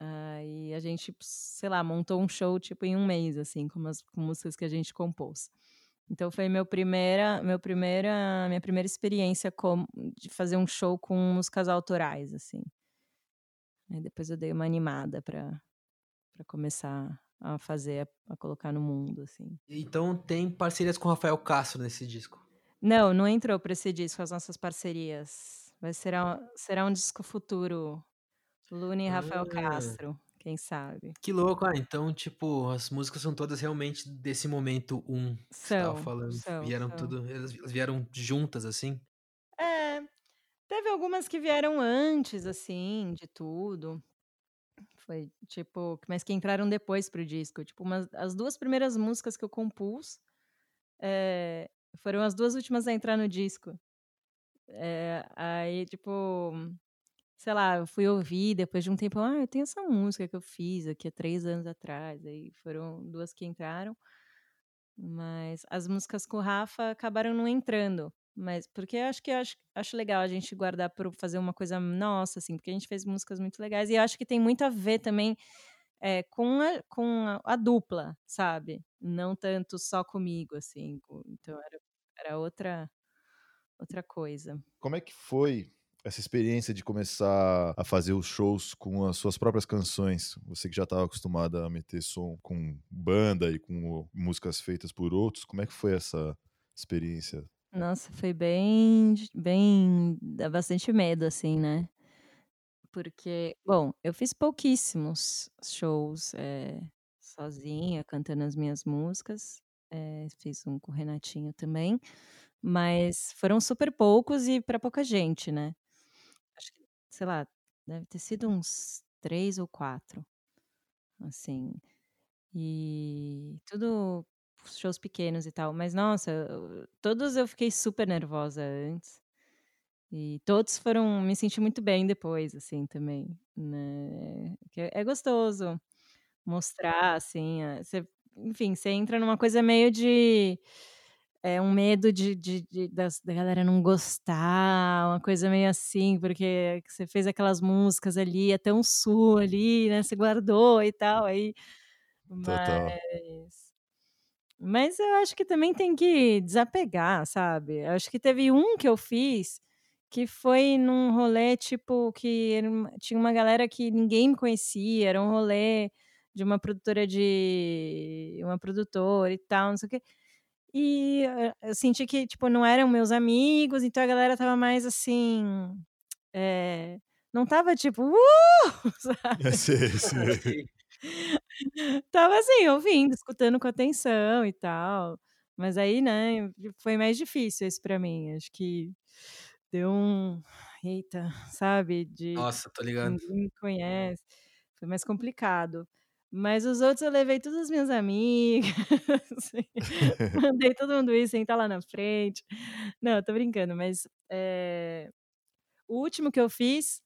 Aí 0.00 0.74
a 0.74 0.80
gente, 0.80 1.14
sei 1.20 1.68
lá, 1.68 1.82
montou 1.84 2.20
um 2.22 2.28
show, 2.28 2.60
tipo, 2.60 2.84
em 2.86 2.96
1 2.96 3.06
mês, 3.06 3.38
assim, 3.38 3.68
com 3.68 3.78
umas 3.80 4.02
com 4.02 4.20
músicas 4.20 4.56
que 4.56 4.64
a 4.64 4.68
gente 4.68 4.94
compôs. 4.94 5.50
Então 6.10 6.30
foi 6.30 6.48
meu 6.48 6.66
primeira 6.66 7.42
meu 7.42 7.58
primeira 7.60 8.46
minha 8.48 8.60
primeira 8.60 8.86
experiência 8.86 9.50
com 9.52 9.86
de 10.18 10.28
fazer 10.30 10.56
um 10.56 10.66
show 10.66 10.98
com 10.98 11.16
músicas 11.16 11.68
autorais, 11.68 12.34
assim. 12.34 12.62
Aí 13.90 14.00
depois 14.00 14.30
eu 14.30 14.36
dei 14.36 14.52
uma 14.52 14.64
animada 14.64 15.22
pra, 15.22 15.60
pra 16.34 16.44
começar 16.46 17.20
a 17.40 17.58
fazer, 17.58 18.08
a, 18.28 18.36
colocar 18.36 18.72
no 18.72 18.80
mundo, 18.80 19.22
assim. 19.22 19.58
Então 19.68 20.16
tem 20.16 20.50
parcerias 20.50 20.96
com 20.96 21.08
o 21.08 21.10
Rafael 21.10 21.36
Castro 21.38 21.82
nesse 21.82 22.06
disco. 22.06 22.44
Não, 22.80 23.12
não 23.14 23.26
entrou 23.26 23.58
pra 23.58 23.72
esse 23.72 23.92
disco 23.92 24.22
as 24.22 24.30
nossas 24.30 24.56
parcerias. 24.56 25.72
Vai 25.80 25.92
será, 25.92 26.38
será 26.54 26.84
um 26.84 26.92
disco 26.92 27.22
futuro. 27.22 28.02
Luna 28.70 29.02
e 29.04 29.08
Rafael 29.08 29.46
Ah. 29.46 29.46
Castro, 29.46 30.18
quem 30.38 30.56
sabe. 30.56 31.16
Que 31.22 31.32
louco, 31.32 31.64
ah, 31.64 31.72
então, 31.74 32.12
tipo, 32.12 32.68
as 32.70 32.90
músicas 32.90 33.22
são 33.22 33.34
todas 33.34 33.60
realmente 33.60 34.08
desse 34.08 34.46
momento 34.46 35.02
um 35.08 35.34
que 35.36 35.68
você 35.68 35.74
tava 35.74 35.96
São, 35.96 35.96
falando. 35.96 36.42
são, 36.44 36.60
vieram 36.60 36.90
são. 36.90 36.90
tudo, 36.90 37.26
elas 37.28 37.54
elas 37.56 37.72
vieram 37.72 38.06
juntas, 38.12 38.64
assim? 38.64 39.00
É, 39.58 40.02
teve 40.68 40.90
algumas 40.90 41.28
que 41.28 41.40
vieram 41.40 41.80
antes, 41.80 42.46
assim, 42.46 43.14
de 43.14 43.28
tudo. 43.28 44.02
Foi 44.96 45.30
tipo, 45.48 46.00
mas 46.08 46.24
que 46.24 46.32
entraram 46.34 46.68
depois 46.68 47.10
pro 47.10 47.26
disco. 47.26 47.64
Tipo, 47.64 47.84
umas, 47.84 48.08
as 48.14 48.34
duas 48.36 48.56
primeiras 48.58 48.96
músicas 48.96 49.36
que 49.36 49.44
eu 49.44 49.50
compus 49.50 50.20
é, 51.00 51.70
foram 51.98 52.22
as 52.22 52.34
duas 52.34 52.54
últimas 52.56 52.86
a 52.88 52.92
entrar 52.94 53.16
no 53.18 53.28
disco. 53.28 53.78
É, 54.68 55.24
aí, 55.36 55.86
tipo, 55.86 56.52
sei 57.36 57.54
lá, 57.54 57.76
eu 57.76 57.86
fui 57.86 58.06
ouvir 58.08 58.54
depois 58.54 58.84
de 58.84 58.90
um 58.90 58.96
tempo, 58.96 59.18
ah, 59.20 59.36
eu 59.36 59.46
tenho 59.48 59.62
essa 59.64 59.82
música 59.82 60.28
que 60.28 60.36
eu 60.36 60.40
fiz 60.40 60.86
aqui 60.86 61.08
há 61.08 61.12
três 61.12 61.46
anos 61.46 61.66
atrás. 61.66 62.24
Aí 62.26 62.52
foram 62.62 63.02
duas 63.10 63.32
que 63.32 63.44
entraram. 63.46 63.96
Mas 64.96 65.62
as 65.70 65.86
músicas 65.86 66.24
com 66.26 66.38
o 66.38 66.40
Rafa 66.40 66.90
acabaram 66.90 67.34
não 67.34 67.46
entrando. 67.46 68.12
Mas 68.34 68.66
porque 68.66 68.96
eu 68.96 69.04
acho 69.06 69.22
que 69.22 69.30
eu 69.30 69.36
acho, 69.38 69.56
acho 69.74 69.96
legal 69.96 70.20
a 70.22 70.28
gente 70.28 70.54
guardar 70.54 70.90
para 70.90 71.10
fazer 71.12 71.38
uma 71.38 71.52
coisa 71.54 71.80
nossa, 71.80 72.38
assim, 72.38 72.56
porque 72.56 72.70
a 72.70 72.72
gente 72.72 72.88
fez 72.88 73.04
músicas 73.04 73.40
muito 73.40 73.58
legais. 73.60 73.90
E 73.90 73.94
eu 73.94 74.02
acho 74.02 74.16
que 74.18 74.26
tem 74.26 74.40
muito 74.40 74.62
a 74.64 74.68
ver 74.70 74.98
também 75.00 75.36
é, 76.00 76.22
com, 76.24 76.60
a, 76.60 76.82
com 76.88 77.26
a, 77.28 77.40
a 77.44 77.56
dupla, 77.56 78.16
sabe? 78.26 78.84
Não 79.00 79.36
tanto 79.36 79.78
só 79.78 80.04
comigo, 80.04 80.56
assim. 80.56 81.00
Então 81.26 81.58
era, 81.62 81.80
era 82.18 82.38
outra, 82.38 82.90
outra 83.78 84.02
coisa. 84.02 84.62
Como 84.80 84.96
é 84.96 85.00
que 85.00 85.12
foi 85.12 85.75
essa 86.06 86.20
experiência 86.20 86.72
de 86.74 86.84
começar 86.84 87.74
a 87.76 87.84
fazer 87.84 88.12
os 88.12 88.26
shows 88.26 88.74
com 88.74 89.04
as 89.06 89.16
suas 89.16 89.36
próprias 89.38 89.64
canções? 89.66 90.36
Você 90.46 90.68
que 90.68 90.76
já 90.76 90.84
estava 90.84 91.04
acostumada 91.04 91.66
a 91.66 91.70
meter 91.70 92.02
som 92.02 92.38
com 92.42 92.78
banda 92.90 93.50
e 93.50 93.58
com 93.58 94.08
músicas 94.14 94.60
feitas 94.60 94.92
por 94.92 95.12
outros, 95.14 95.44
como 95.44 95.62
é 95.62 95.66
que 95.66 95.72
foi 95.72 95.94
essa 95.94 96.36
experiência? 96.76 97.44
Nossa, 97.72 98.10
foi 98.12 98.32
bem, 98.32 99.14
bem, 99.34 100.16
dá 100.22 100.48
bastante 100.48 100.92
medo, 100.92 101.24
assim, 101.24 101.58
né? 101.58 101.88
Porque, 102.92 103.56
bom, 103.64 103.92
eu 104.02 104.12
fiz 104.14 104.32
pouquíssimos 104.32 105.50
shows 105.62 106.32
eh, 106.34 106.80
sozinha, 107.20 108.02
cantando 108.04 108.44
as 108.44 108.56
minhas 108.56 108.84
músicas. 108.84 109.60
eh, 109.90 110.26
fiz 110.38 110.66
um 110.66 110.78
com 110.80 110.90
o 110.92 110.94
Renatinho 110.94 111.52
também, 111.54 112.00
mas 112.62 113.32
foram 113.34 113.60
super 113.60 113.92
poucos 113.92 114.48
e 114.48 114.60
para 114.62 114.80
pouca 114.80 115.04
gente, 115.04 115.52
né? 115.52 115.74
Sei 117.16 117.26
lá, 117.26 117.46
deve 117.86 118.04
ter 118.06 118.18
sido 118.18 118.48
uns 118.48 119.02
três 119.22 119.58
ou 119.58 119.66
quatro, 119.66 120.24
assim. 121.26 121.72
E 122.54 123.58
tudo 123.66 124.26
shows 124.66 124.98
pequenos 124.98 125.46
e 125.46 125.52
tal. 125.52 125.72
Mas, 125.74 125.94
nossa, 125.94 126.48
todos 127.02 127.36
eu 127.36 127.48
fiquei 127.48 127.70
super 127.70 128.06
nervosa 128.08 128.62
antes. 128.62 129.20
E 130.12 130.40
todos 130.44 130.78
foram. 130.78 131.20
Me 131.22 131.36
senti 131.36 131.60
muito 131.60 131.82
bem 131.82 132.06
depois, 132.06 132.54
assim, 132.54 132.86
também. 132.86 133.38
Né? 133.56 134.56
É 134.76 135.00
é 135.00 135.04
gostoso 135.04 135.80
mostrar, 136.46 137.14
assim. 137.16 137.62
a- 137.64 137.84
Você, 137.84 138.06
enfim, 138.36 138.74
você 138.76 138.90
entra 138.90 139.18
numa 139.20 139.38
coisa 139.38 139.62
meio 139.62 139.90
de. 139.92 140.58
É 141.46 141.60
um 141.60 141.70
medo 141.72 142.12
de, 142.12 142.34
de, 142.34 142.62
de- 142.70 142.88
das- 142.88 143.20
da 143.20 143.32
galera 143.34 143.62
não 143.64 143.80
gostar, 143.82 145.08
uma 145.08 145.20
coisa 145.20 145.48
meio 145.50 145.68
assim, 145.70 146.18
porque 146.18 146.82
você 146.88 147.06
fez 147.06 147.26
aquelas 147.26 147.60
músicas 147.60 148.16
ali, 148.16 148.50
é 148.52 148.58
tão 148.58 148.82
sua 148.82 149.42
ali, 149.42 149.88
né? 149.88 150.02
Você 150.02 150.16
guardou 150.16 150.82
e 150.82 150.92
tal, 150.92 151.24
aí. 151.24 151.54
Total. 152.42 152.98
Mas. 153.10 153.72
Mas 154.58 154.98
eu 154.98 155.14
acho 155.16 155.36
que 155.36 155.44
também 155.44 155.74
tem 155.74 155.94
que 155.94 156.40
desapegar, 156.40 157.26
sabe? 157.26 157.78
Eu 157.80 157.90
acho 157.92 158.10
que 158.10 158.18
teve 158.18 158.50
um 158.50 158.76
que 158.76 158.88
eu 158.88 158.96
fiz 158.96 159.60
que 160.10 160.26
foi 160.26 160.78
num 160.78 161.12
rolê, 161.14 161.56
tipo, 161.56 162.12
que 162.12 162.60
tinha 163.00 163.18
uma 163.20 163.32
galera 163.32 163.68
que 163.68 163.90
ninguém 163.90 164.30
me 164.30 164.36
conhecia, 164.36 165.08
era 165.10 165.22
um 165.22 165.30
rolê 165.30 165.90
de 166.34 166.44
uma 166.44 166.58
produtora 166.58 167.06
de. 167.06 168.40
uma 168.44 168.58
produtora 168.58 169.32
e 169.32 169.38
tal, 169.38 169.70
não 169.70 169.76
sei 169.76 169.86
o 169.88 169.90
quê. 169.90 170.02
E 170.74 171.24
eh, 171.24 171.52
eu 171.62 171.74
senti 171.74 172.06
que, 172.06 172.26
tipo, 172.26 172.48
não 172.48 172.64
eram 172.64 172.88
meus 172.88 173.10
amigos, 173.12 173.82
então 173.82 174.02
a 174.02 174.06
galera 174.06 174.36
tava 174.36 174.56
mais 174.56 174.84
assim. 174.84 175.44
eh, 176.34 176.98
não 177.32 177.46
tava 177.46 177.74
tipo, 177.76 178.02
uh! 178.04 178.14
sabe? 179.52 179.62
Sei, 179.62 179.88
sei. 179.98 180.66
Tava 182.10 182.38
assim, 182.38 182.68
ouvindo, 182.68 183.12
escutando 183.14 183.58
com 183.60 183.68
atenção 183.68 184.44
e 184.46 184.52
tal. 184.52 185.18
Mas 185.56 185.78
aí, 185.78 186.00
né, 186.02 186.50
foi 186.78 186.96
mais 186.96 187.16
difícil 187.18 187.66
esse 187.66 187.80
pra 187.80 187.98
mim. 187.98 188.32
Acho 188.36 188.50
que 188.52 188.92
deu 189.72 189.90
um. 189.90 190.42
Eita, 190.84 191.30
sabe? 191.52 192.04
De 192.06 192.34
Nossa, 192.34 192.70
tô 192.70 192.82
ligado. 192.82 193.16
ninguém 193.18 193.34
me 193.36 193.50
conhece. 193.60 194.22
Foi 194.78 194.88
mais 194.88 195.04
complicado. 195.04 195.86
Mas 196.30 196.66
os 196.66 196.80
outros 196.80 197.02
eu 197.02 197.10
levei 197.10 197.40
todas 197.40 197.58
as 197.60 197.70
minhas 197.70 197.90
amigas. 197.90 198.70
assim, 199.36 199.64
Mandei 200.32 200.74
todo 200.74 200.94
mundo 200.94 201.14
ir, 201.14 201.28
sentar 201.28 201.56
lá 201.56 201.68
na 201.68 201.80
frente. 201.82 202.44
Não, 203.00 203.22
tô 203.22 203.32
brincando, 203.32 203.74
mas 203.76 204.08
é, 204.30 205.10
o 205.88 206.00
último 206.00 206.32
que 206.32 206.40
eu 206.40 206.50
fiz 206.50 207.00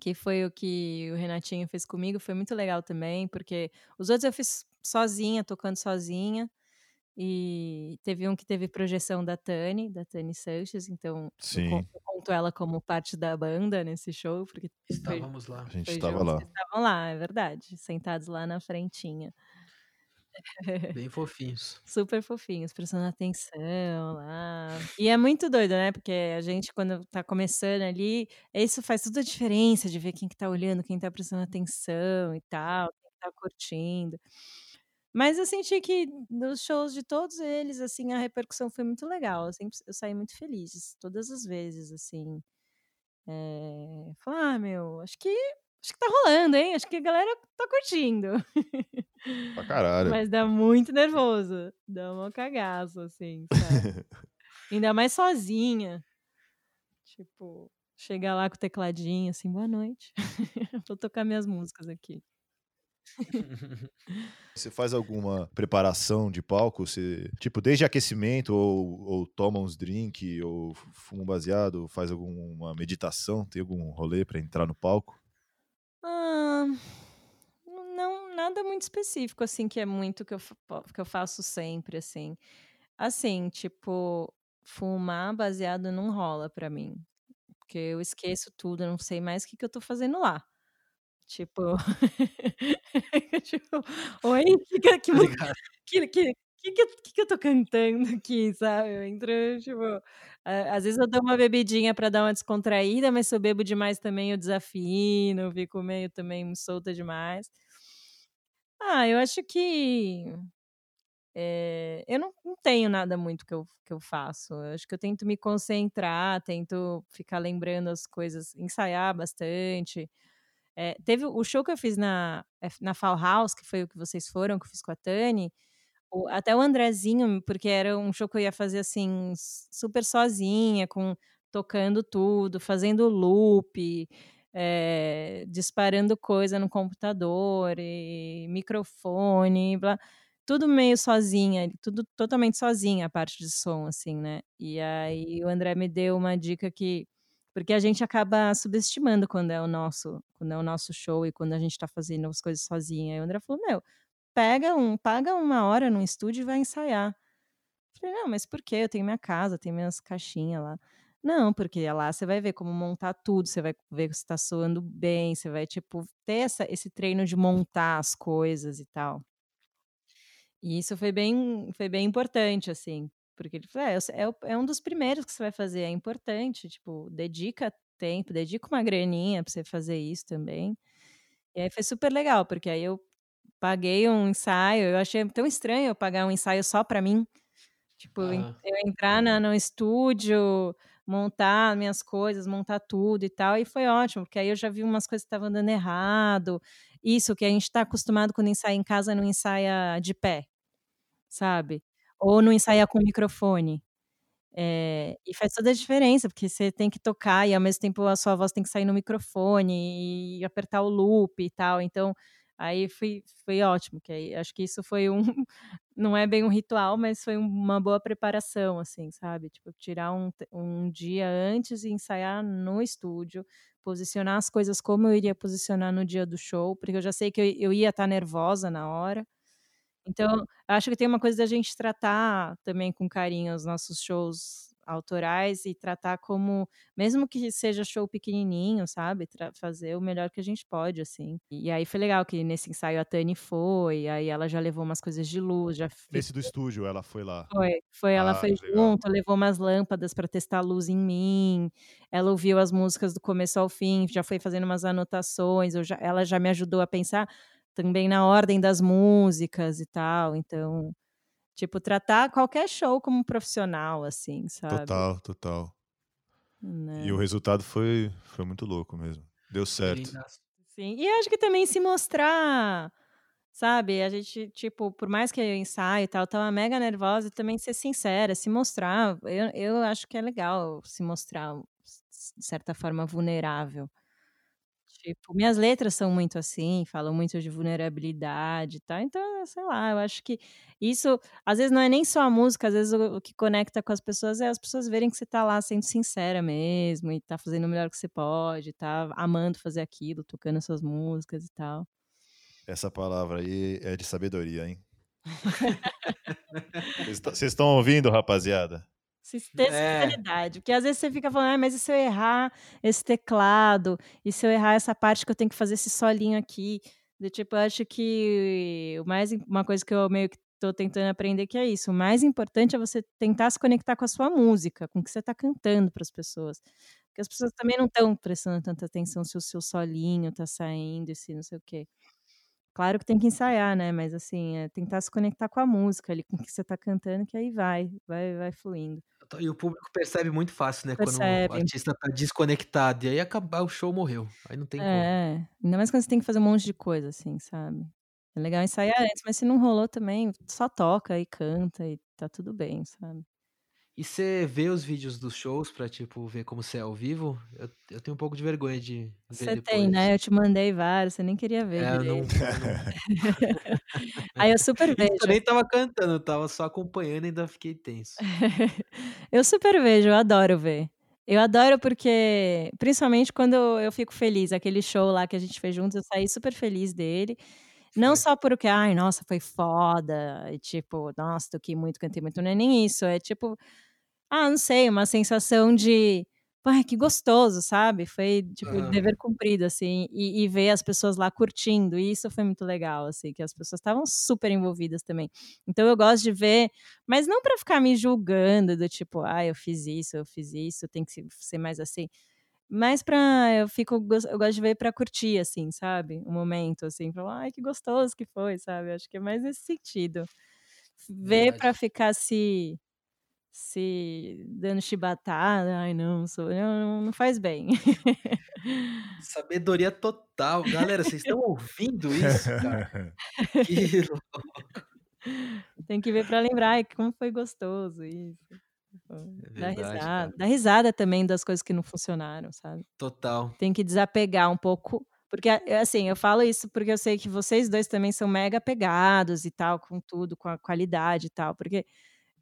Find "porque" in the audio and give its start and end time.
3.28-3.70, 14.46-14.70, 25.92-26.12, 87.60-87.78, 127.42-127.68, 147.56-147.72, 161.52-161.90, 173.36-173.56, 182.46-182.70, 194.24-194.38, 206.28-206.48, 226.76-226.96, 310.60-310.72, 327.08-327.22, 371.78-372.70, 378.36-378.68, 435.30-435.48, 436.70-436.92, 441.54-441.78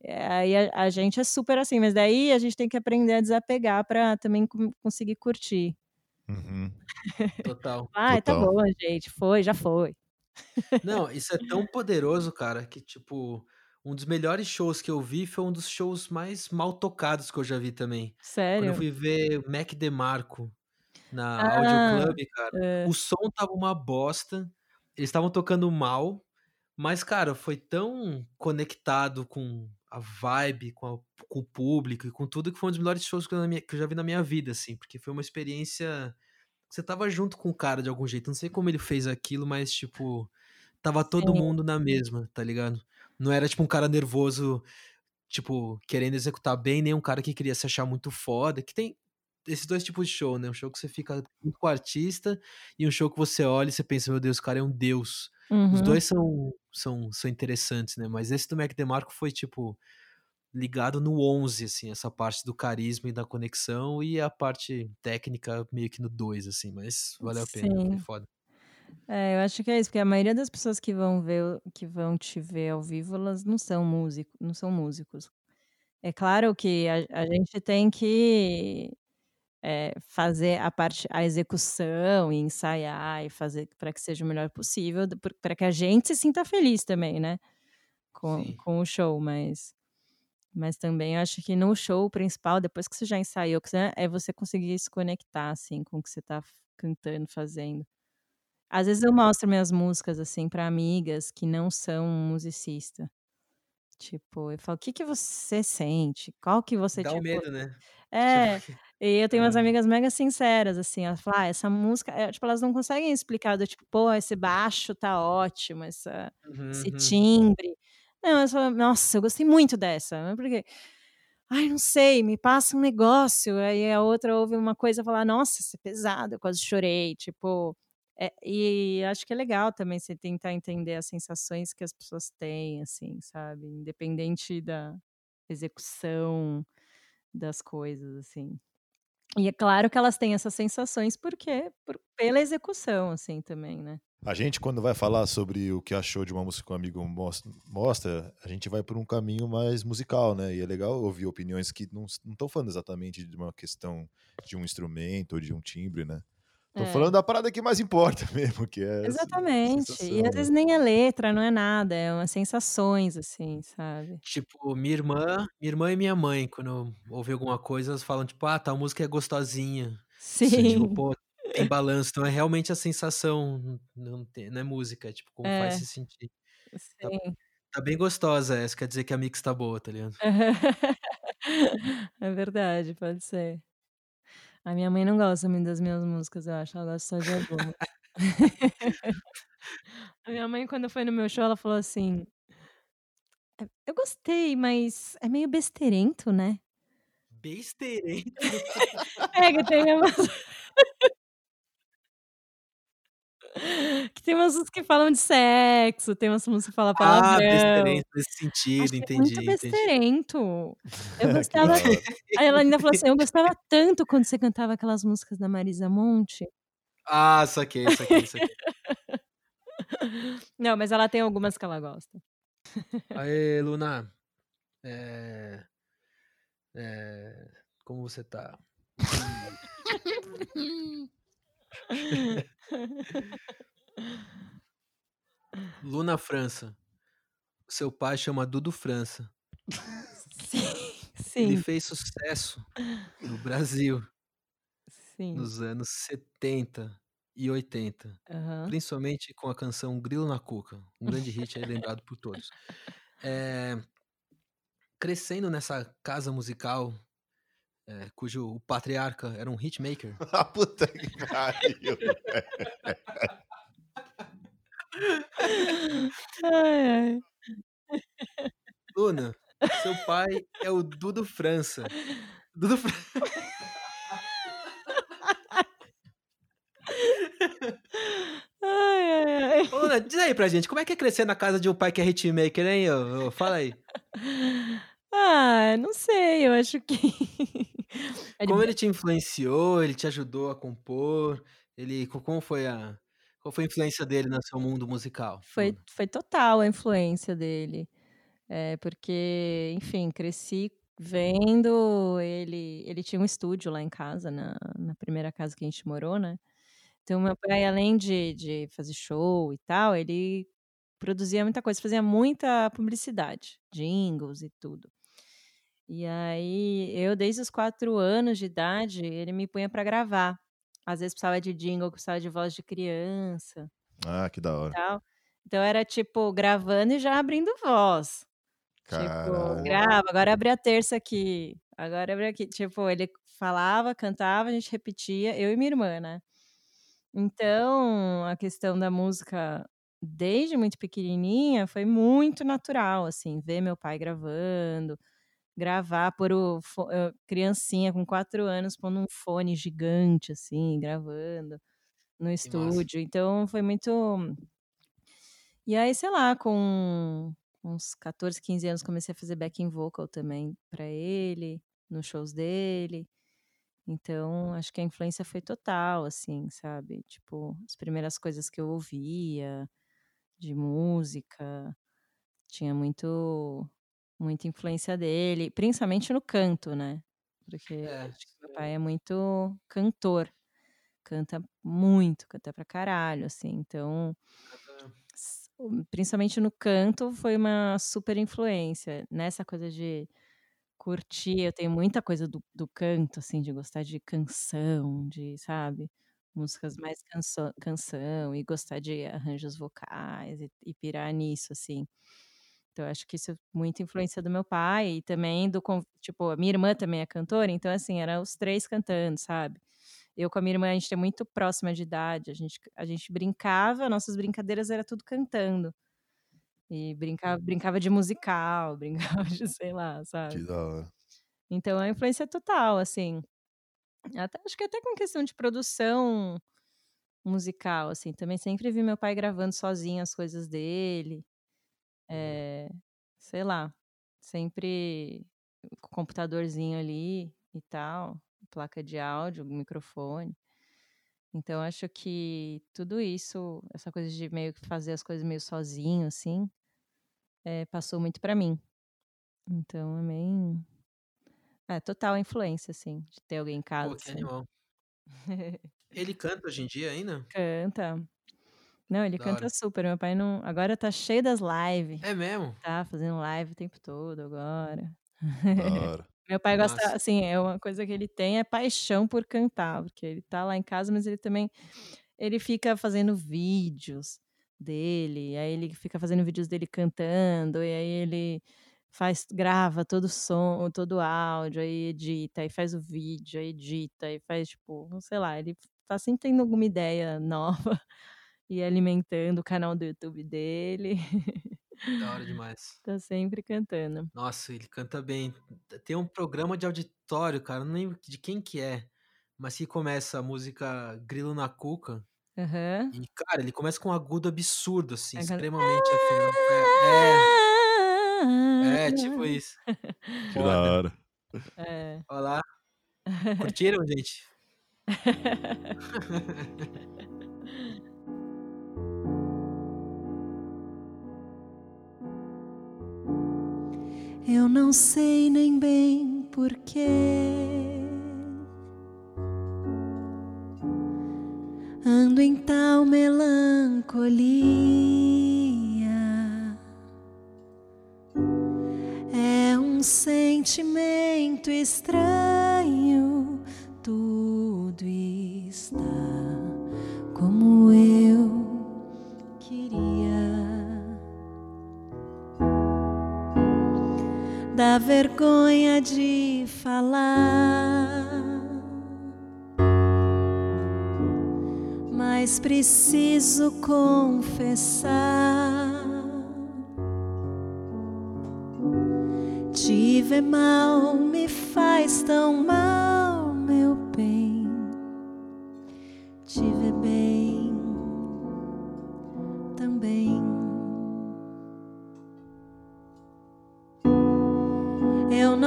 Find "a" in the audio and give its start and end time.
0.57-0.71, 0.85-0.91, 2.33-2.39, 3.15-3.21, 29.97-30.01, 30.87-30.99, 64.21-64.31, 67.43-67.47, 69.99-70.05, 76.89-77.23, 77.23-77.27, 80.61-80.71, 81.11-81.25, 85.65-85.73, 123.93-124.03, 144.27-144.33, 148.43-148.49, 172.73-172.75, 179.15-179.19, 184.67-184.73, 190.27-190.31, 249.49-249.55, 290.51-290.57, 292.67-292.99, 293.65-293.67, 296.61-296.67, 305.65-305.69, 330.51-330.57, 334.51-334.53, 338.27-338.37, 359.13-359.17, 364.81-364.85, 406.31-406.37, 410.41-410.43, 410.71-410.75, 412.31-412.35, 412.77-412.87, 500.19-500.23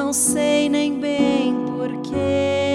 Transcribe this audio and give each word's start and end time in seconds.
não 0.07 0.13
sei 0.13 0.69
nem 0.69 0.97
bem 0.97 1.53
porquê. 1.65 2.66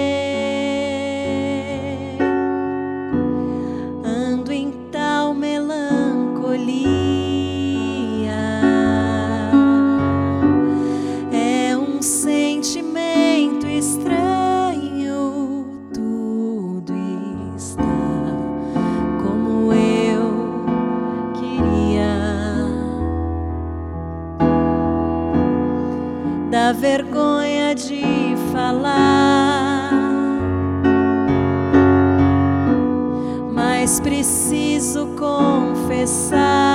Confessar. 36.05 36.72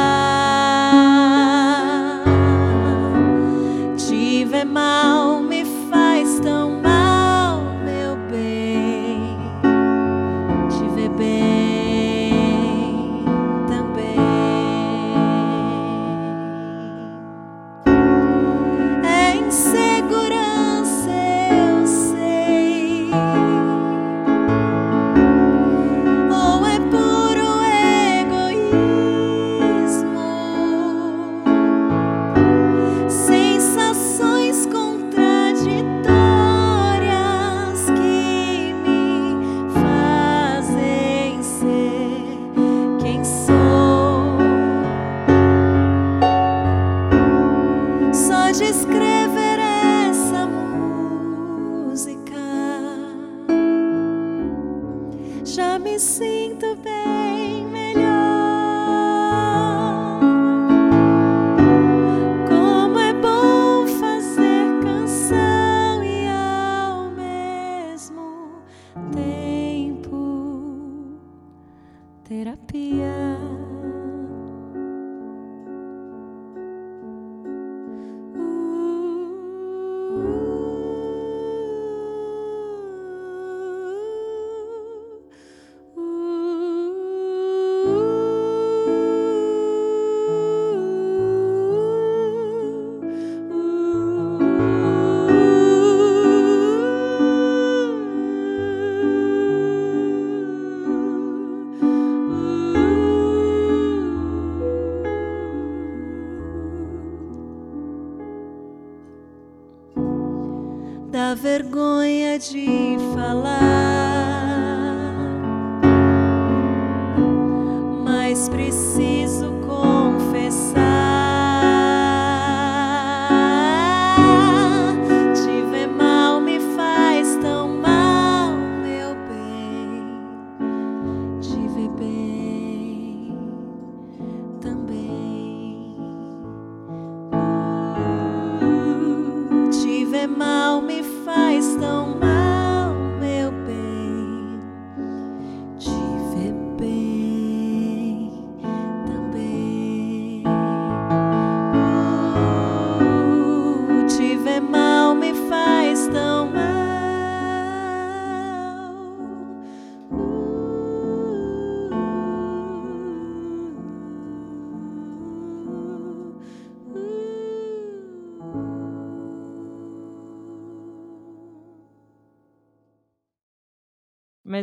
De 112.39 112.78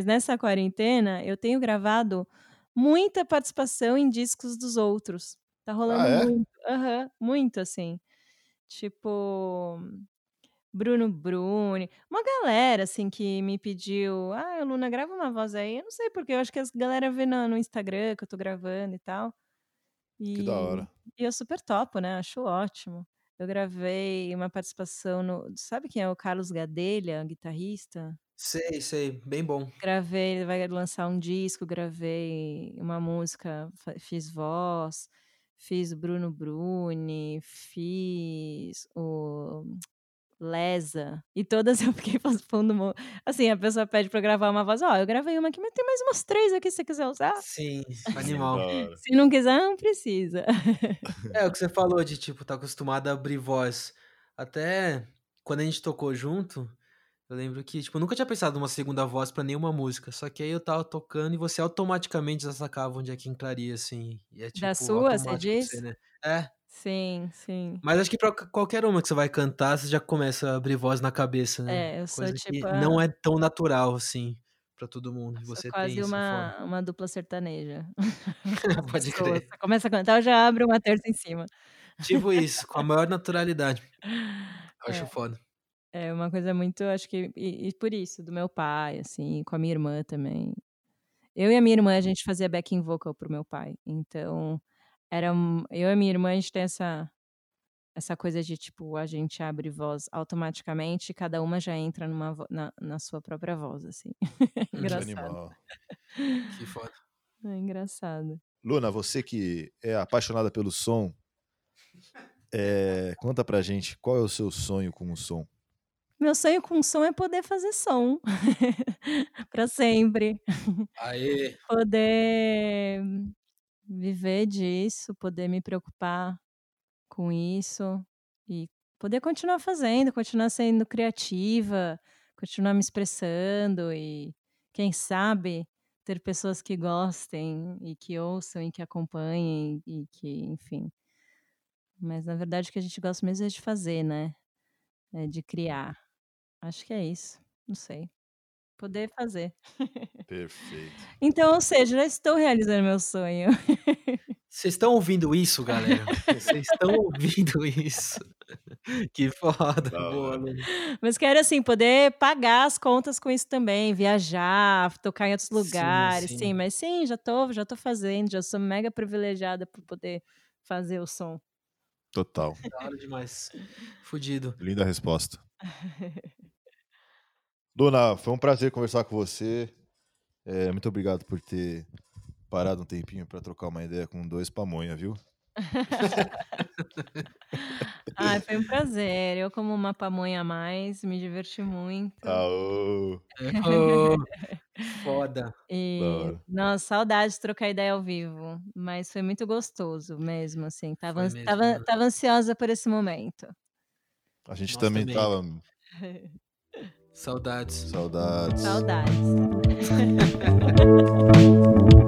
nessa 0.06 0.38
quarentena, 0.38 1.24
eu 1.24 1.36
tenho 1.36 1.60
gravado 1.60 2.28
muita 2.74 3.24
participação 3.24 3.98
em 3.98 4.08
discos 4.10 4.56
dos 4.58 4.76
outros. 4.78 5.38
Tá 5.64 5.72
rolando 5.72 6.04
Ah, 6.04 6.08
é? 6.08 6.26
muito. 6.26 6.48
Aham, 6.68 7.10
muito 7.20 7.60
assim. 7.60 8.00
Tipo, 8.68 9.78
Bruno 10.72 11.10
Bruni, 11.10 11.90
uma 12.10 12.22
galera 12.24 12.84
assim 12.84 13.10
que 13.10 13.42
me 13.42 13.58
pediu: 13.58 14.32
"Ah, 14.34 14.64
Luna, 14.64 14.90
grava 14.90 15.14
uma 15.14 15.32
voz 15.32 15.54
aí". 15.54 15.78
Eu 15.78 15.84
não 15.84 15.90
sei 15.92 16.10
porque, 16.10 16.32
eu 16.34 16.38
acho 16.40 16.52
que 16.52 16.60
as 16.60 16.70
galera 16.72 17.10
vê 17.12 17.26
na 17.26 17.48
no 17.48 17.56
Instagram 17.58 18.16
que 18.16 18.24
eu 18.24 18.28
tô 18.28 18.36
gravando 18.38 18.94
e 18.96 19.00
tal. 19.00 19.34
Que 20.34 20.42
da 20.42 20.60
E 20.60 20.60
hora. 20.60 20.88
e 21.18 21.24
eu 21.24 21.32
super 21.32 21.60
topo, 21.62 22.00
né, 22.00 22.16
acho 22.18 22.42
ótimo. 22.42 23.06
Eu 23.38 23.46
gravei 23.48 24.34
uma 24.34 24.50
participação 24.50 25.22
no 25.22 25.52
sabe 25.56 25.88
quem 25.88 26.02
é 26.02 26.08
o 26.10 26.16
Carlos 26.16 26.50
Gadelha, 26.50 27.24
guitarrista? 27.24 28.18
Sei, 28.36 28.80
sei, 28.80 29.20
bem 29.24 29.44
bom. 29.44 29.70
Gravei 29.80 30.36
ele 30.36 30.44
vai 30.46 30.66
lançar 30.68 31.06
um 31.06 31.18
disco, 31.18 31.66
gravei 31.66 32.74
uma 32.78 32.98
música, 32.98 33.70
fiz 33.98 34.30
voz, 34.32 35.08
fiz 35.58 35.92
o 35.92 35.96
Bruno 35.96 36.30
Bruni, 36.30 37.40
fiz 37.42 38.88
o 38.94 39.64
lesa. 40.40 41.24
E 41.36 41.44
todas 41.44 41.80
eu 41.82 41.92
fiquei 41.92 42.20
fundo. 42.50 42.74
mo- 42.74 42.94
Assim, 43.26 43.50
a 43.50 43.56
pessoa 43.58 43.86
pede 43.86 44.10
pra 44.10 44.18
eu 44.20 44.22
gravar 44.22 44.50
uma 44.50 44.64
voz. 44.64 44.82
Ó, 44.82 44.96
eu 44.96 45.06
gravei 45.06 45.38
uma 45.38 45.48
aqui, 45.48 45.60
mas 45.60 45.72
tem 45.74 45.84
mais 45.86 46.00
umas 46.02 46.24
três 46.24 46.52
aqui 46.54 46.70
se 46.70 46.76
você 46.78 46.84
quiser 46.84 47.08
usar. 47.08 47.34
Sim, 47.34 47.82
Da 48.14 48.20
animal. 48.20 48.60
Se 48.96 49.16
não 49.16 49.28
quiser, 49.30 49.58
não 49.62 49.76
precisa. 49.76 50.44
É 51.32 51.44
o 51.46 51.52
que 51.52 51.58
você 51.58 51.68
falou 51.68 52.02
de, 52.04 52.16
tipo, 52.16 52.44
tá 52.44 52.54
acostumado 52.54 53.08
a 53.08 53.12
abrir 53.12 53.38
voz. 53.38 53.94
Até 54.36 55.08
quando 55.44 55.60
a 55.60 55.64
gente 55.64 55.82
tocou 55.82 56.14
junto, 56.14 56.70
eu 57.28 57.36
lembro 57.36 57.62
que, 57.64 57.82
tipo, 57.82 57.96
eu 57.96 58.00
nunca 58.00 58.14
tinha 58.14 58.26
pensado 58.26 58.54
numa 58.58 58.68
segunda 58.68 59.04
voz 59.06 59.30
pra 59.32 59.42
nenhuma 59.44 59.72
música. 59.72 60.12
Só 60.12 60.28
que 60.30 60.42
aí 60.42 60.50
eu 60.50 60.60
tava 60.60 60.84
tocando 60.84 61.34
e 61.34 61.38
você 61.38 61.60
automaticamente 61.60 62.44
já 62.44 62.52
sacava 62.52 62.98
onde 62.98 63.10
é 63.10 63.16
que 63.16 63.28
entraria, 63.28 63.74
assim. 63.74 64.20
E 64.32 64.42
é, 64.42 64.50
tipo, 64.50 64.70
Da 64.70 64.74
sua, 64.74 65.18
você 65.18 65.36
diz? 65.36 65.68
você, 65.68 65.80
né? 65.80 65.94
É. 66.24 66.50
Sim, 66.68 67.30
sim. 67.32 67.82
Mas 67.82 67.98
acho 68.00 68.10
que 68.10 68.16
pra 68.18 68.32
qualquer 68.32 68.84
uma 68.84 69.00
que 69.02 69.08
você 69.08 69.14
vai 69.14 69.28
cantar, 69.28 69.76
você 69.78 69.86
já 69.88 70.00
começa 70.00 70.50
a 70.50 70.56
abrir 70.56 70.76
voz 70.76 71.00
na 71.00 71.12
cabeça, 71.12 71.62
né? 71.62 71.84
É, 71.84 72.00
eu 72.00 72.06
sou 72.06 72.32
Coisa 72.32 72.38
que 72.40 72.64
tipo. 72.64 72.66
não 72.70 72.98
a- 72.98 73.00
é 73.00 73.08
tão 73.08 73.34
natural, 73.38 73.94
assim, 73.94 74.38
pra 74.76 74.88
todo 74.88 75.12
mundo. 75.12 75.40
E 75.40 75.44
Sou 75.44 75.62
você 75.64 75.72
quase 75.72 76.02
tem 76.02 76.02
uma, 76.02 76.56
uma 76.64 76.82
dupla 76.82 77.06
sertaneja. 77.08 77.86
Pode 78.90 79.12
crer. 79.12 79.52
Você 79.52 79.58
começa 79.60 79.88
a 79.88 79.90
cantar, 79.90 80.18
eu 80.18 80.22
já 80.22 80.46
abro 80.46 80.66
uma 80.66 80.80
terça 80.80 81.02
em 81.08 81.12
cima. 81.14 81.46
Tipo 82.00 82.32
isso, 82.32 82.66
com 82.66 82.78
a 82.78 82.82
maior 82.82 83.08
naturalidade. 83.08 83.82
Eu 84.84 84.90
acho 84.90 85.06
É. 85.06 85.08
foda. 85.08 85.40
É 85.98 86.12
uma 86.12 86.30
coisa 86.30 86.52
muito, 86.52 86.84
acho 86.84 87.08
que, 87.08 87.32
e, 87.34 87.68
e 87.68 87.72
por 87.72 87.94
isso, 87.94 88.22
do 88.22 88.30
meu 88.30 88.50
pai, 88.50 88.98
assim, 88.98 89.42
com 89.44 89.56
a 89.56 89.58
minha 89.58 89.72
irmã 89.72 90.02
também. 90.04 90.52
Eu 91.34 91.50
e 91.50 91.56
a 91.56 91.60
minha 91.60 91.74
irmã, 91.74 91.96
a 91.96 92.00
gente 92.02 92.22
fazia 92.22 92.50
backing 92.50 92.82
vocal 92.82 93.14
pro 93.14 93.32
meu 93.32 93.42
pai. 93.42 93.74
Então, 93.86 94.60
era 95.10 95.28
eu 95.70 95.88
e 95.88 95.92
a 95.92 95.96
minha 95.96 96.10
irmã, 96.10 96.32
a 96.32 96.34
gente 96.34 96.52
tem 96.52 96.62
essa, 96.62 97.10
essa 97.94 98.14
coisa 98.14 98.42
de, 98.42 98.58
tipo, 98.58 98.94
a 98.94 99.06
gente 99.06 99.42
abre 99.42 99.70
voz 99.70 100.06
automaticamente 100.12 101.12
e 101.12 101.14
cada 101.14 101.40
uma 101.40 101.58
já 101.58 101.74
entra 101.74 102.06
numa, 102.06 102.36
na, 102.50 102.70
na 102.78 102.98
sua 102.98 103.22
própria 103.22 103.56
voz, 103.56 103.86
assim. 103.86 104.10
Engraçado. 104.74 105.02
Animal. 105.02 105.50
Que 106.58 106.66
foda. 106.66 106.92
É 107.42 107.56
engraçado. 107.56 108.38
Luna, 108.62 108.90
você 108.90 109.22
que 109.22 109.72
é 109.82 109.94
apaixonada 109.94 110.50
pelo 110.50 110.70
som, 110.70 111.10
é, 112.52 113.14
conta 113.16 113.42
pra 113.42 113.62
gente 113.62 113.96
qual 113.98 114.18
é 114.18 114.20
o 114.20 114.28
seu 114.28 114.50
sonho 114.50 114.92
com 114.92 115.10
o 115.10 115.16
som. 115.16 115.46
Meu 116.20 116.34
sonho 116.34 116.62
com 116.62 116.82
som 116.82 117.04
é 117.04 117.12
poder 117.12 117.42
fazer 117.42 117.72
som. 117.72 118.18
para 119.50 119.68
sempre. 119.68 120.40
Aê! 120.98 121.58
Poder 121.68 123.02
viver 123.88 124.46
disso, 124.46 125.14
poder 125.16 125.48
me 125.48 125.60
preocupar 125.62 126.38
com 127.08 127.32
isso 127.32 128.04
e 128.48 128.68
poder 128.98 129.20
continuar 129.20 129.60
fazendo, 129.60 130.12
continuar 130.12 130.50
sendo 130.50 130.86
criativa, 130.86 132.00
continuar 132.38 132.74
me 132.74 132.80
expressando 132.80 133.92
e, 133.92 134.34
quem 134.74 134.92
sabe, 134.92 135.66
ter 136.04 136.20
pessoas 136.20 136.62
que 136.62 136.76
gostem 136.76 137.78
e 137.82 137.96
que 137.96 138.18
ouçam 138.20 138.62
e 138.62 138.72
que 138.72 138.82
acompanhem 138.82 139.82
e 139.86 140.06
que, 140.12 140.44
enfim. 140.46 140.90
Mas 142.00 142.24
na 142.24 142.34
verdade 142.34 142.68
o 142.68 142.72
que 142.72 142.78
a 142.78 142.82
gente 142.82 143.00
gosta 143.00 143.24
mesmo 143.24 143.46
é 143.46 143.48
de 143.48 143.60
fazer, 143.60 144.02
né? 144.02 144.34
É 145.14 145.26
de 145.26 145.42
criar. 145.42 146.05
Acho 146.60 146.84
que 146.84 146.92
é 146.92 147.04
isso. 147.04 147.38
Não 147.66 147.74
sei. 147.74 148.10
Poder 148.78 149.10
fazer. 149.18 149.54
Perfeito. 150.26 150.92
Então, 151.20 151.54
ou 151.54 151.60
seja, 151.60 151.96
já 151.96 152.04
estou 152.04 152.36
realizando 152.36 152.82
meu 152.84 152.98
sonho. 153.00 153.48
Vocês 154.48 154.74
estão 154.74 154.92
ouvindo 154.94 155.34
isso, 155.34 155.62
galera? 155.64 156.04
Vocês 156.26 156.66
estão 156.72 156.94
ouvindo 156.94 157.64
isso? 157.66 158.18
Que 159.12 159.30
foda. 159.30 159.90
Da 159.90 159.98
Boa. 159.98 160.36
Luna. 160.36 160.54
Mas 161.02 161.18
quero, 161.18 161.40
assim, 161.40 161.60
poder 161.60 162.12
pagar 162.12 162.66
as 162.66 162.78
contas 162.78 163.18
com 163.18 163.28
isso 163.28 163.48
também, 163.48 163.92
viajar, 163.92 164.96
tocar 164.98 165.26
em 165.28 165.32
outros 165.32 165.48
Sim, 165.48 165.54
lugares, 165.56 166.30
sim. 166.30 166.38
sim. 166.38 166.54
Mas 166.54 166.74
sim, 166.76 167.04
já 167.04 167.16
tô, 167.16 167.52
já 167.52 167.66
tô 167.66 167.74
fazendo, 167.74 168.30
já 168.30 168.40
sou 168.40 168.60
mega 168.60 168.88
privilegiada 168.88 169.66
por 169.66 169.82
poder 169.82 170.22
fazer 170.62 171.00
o 171.00 171.06
som. 171.06 171.40
Total. 172.12 172.56
Da 172.70 172.86
hora 172.86 172.96
demais. 172.96 173.50
Fudido. 174.04 174.54
Linda 174.60 174.84
resposta. 174.84 175.45
Dona, 177.74 178.16
foi 178.16 178.32
um 178.32 178.38
prazer 178.38 178.70
conversar 178.70 179.04
com 179.04 179.16
você. 179.16 179.68
É, 180.46 180.72
muito 180.72 180.88
obrigado 180.88 181.26
por 181.26 181.40
ter 181.40 181.86
parado 182.50 182.82
um 182.82 182.86
tempinho 182.86 183.26
para 183.26 183.40
trocar 183.40 183.68
uma 183.68 183.84
ideia 183.84 184.06
com 184.06 184.26
dois 184.26 184.50
pamonha, 184.50 184.96
viu? 184.96 185.14
Ai, 188.16 188.40
foi 188.40 188.56
um 188.56 188.64
prazer. 188.64 189.36
Eu, 189.38 189.50
como 189.50 189.74
uma 189.74 189.94
pamonha 189.94 190.40
a 190.40 190.44
mais, 190.44 191.04
me 191.04 191.20
diverti 191.20 191.62
muito. 191.62 192.26
Aô! 192.26 193.20
Ô, 193.66 194.16
foda. 195.04 195.52
E, 195.68 196.32
nossa, 196.48 196.86
saudade 196.86 197.34
de 197.34 197.40
trocar 197.40 197.68
ideia 197.68 197.92
ao 197.92 198.02
vivo. 198.02 198.60
Mas 198.74 199.12
foi 199.12 199.22
muito 199.22 199.46
gostoso 199.46 200.18
mesmo, 200.18 200.66
assim. 200.66 200.94
Tava, 200.94 201.22
mesmo, 201.22 201.44
tava, 201.44 201.62
né? 201.62 201.78
tava 201.84 202.04
ansiosa 202.04 202.54
por 202.54 202.70
esse 202.70 202.88
momento. 202.88 203.46
A 204.48 204.54
gente 204.54 204.74
Nós 204.74 204.80
também 204.80 205.04
também. 205.04 205.14
tava. 205.14 205.42
Saudades. 207.12 207.74
Saudades. 207.90 208.60
Saudades. 208.60 209.16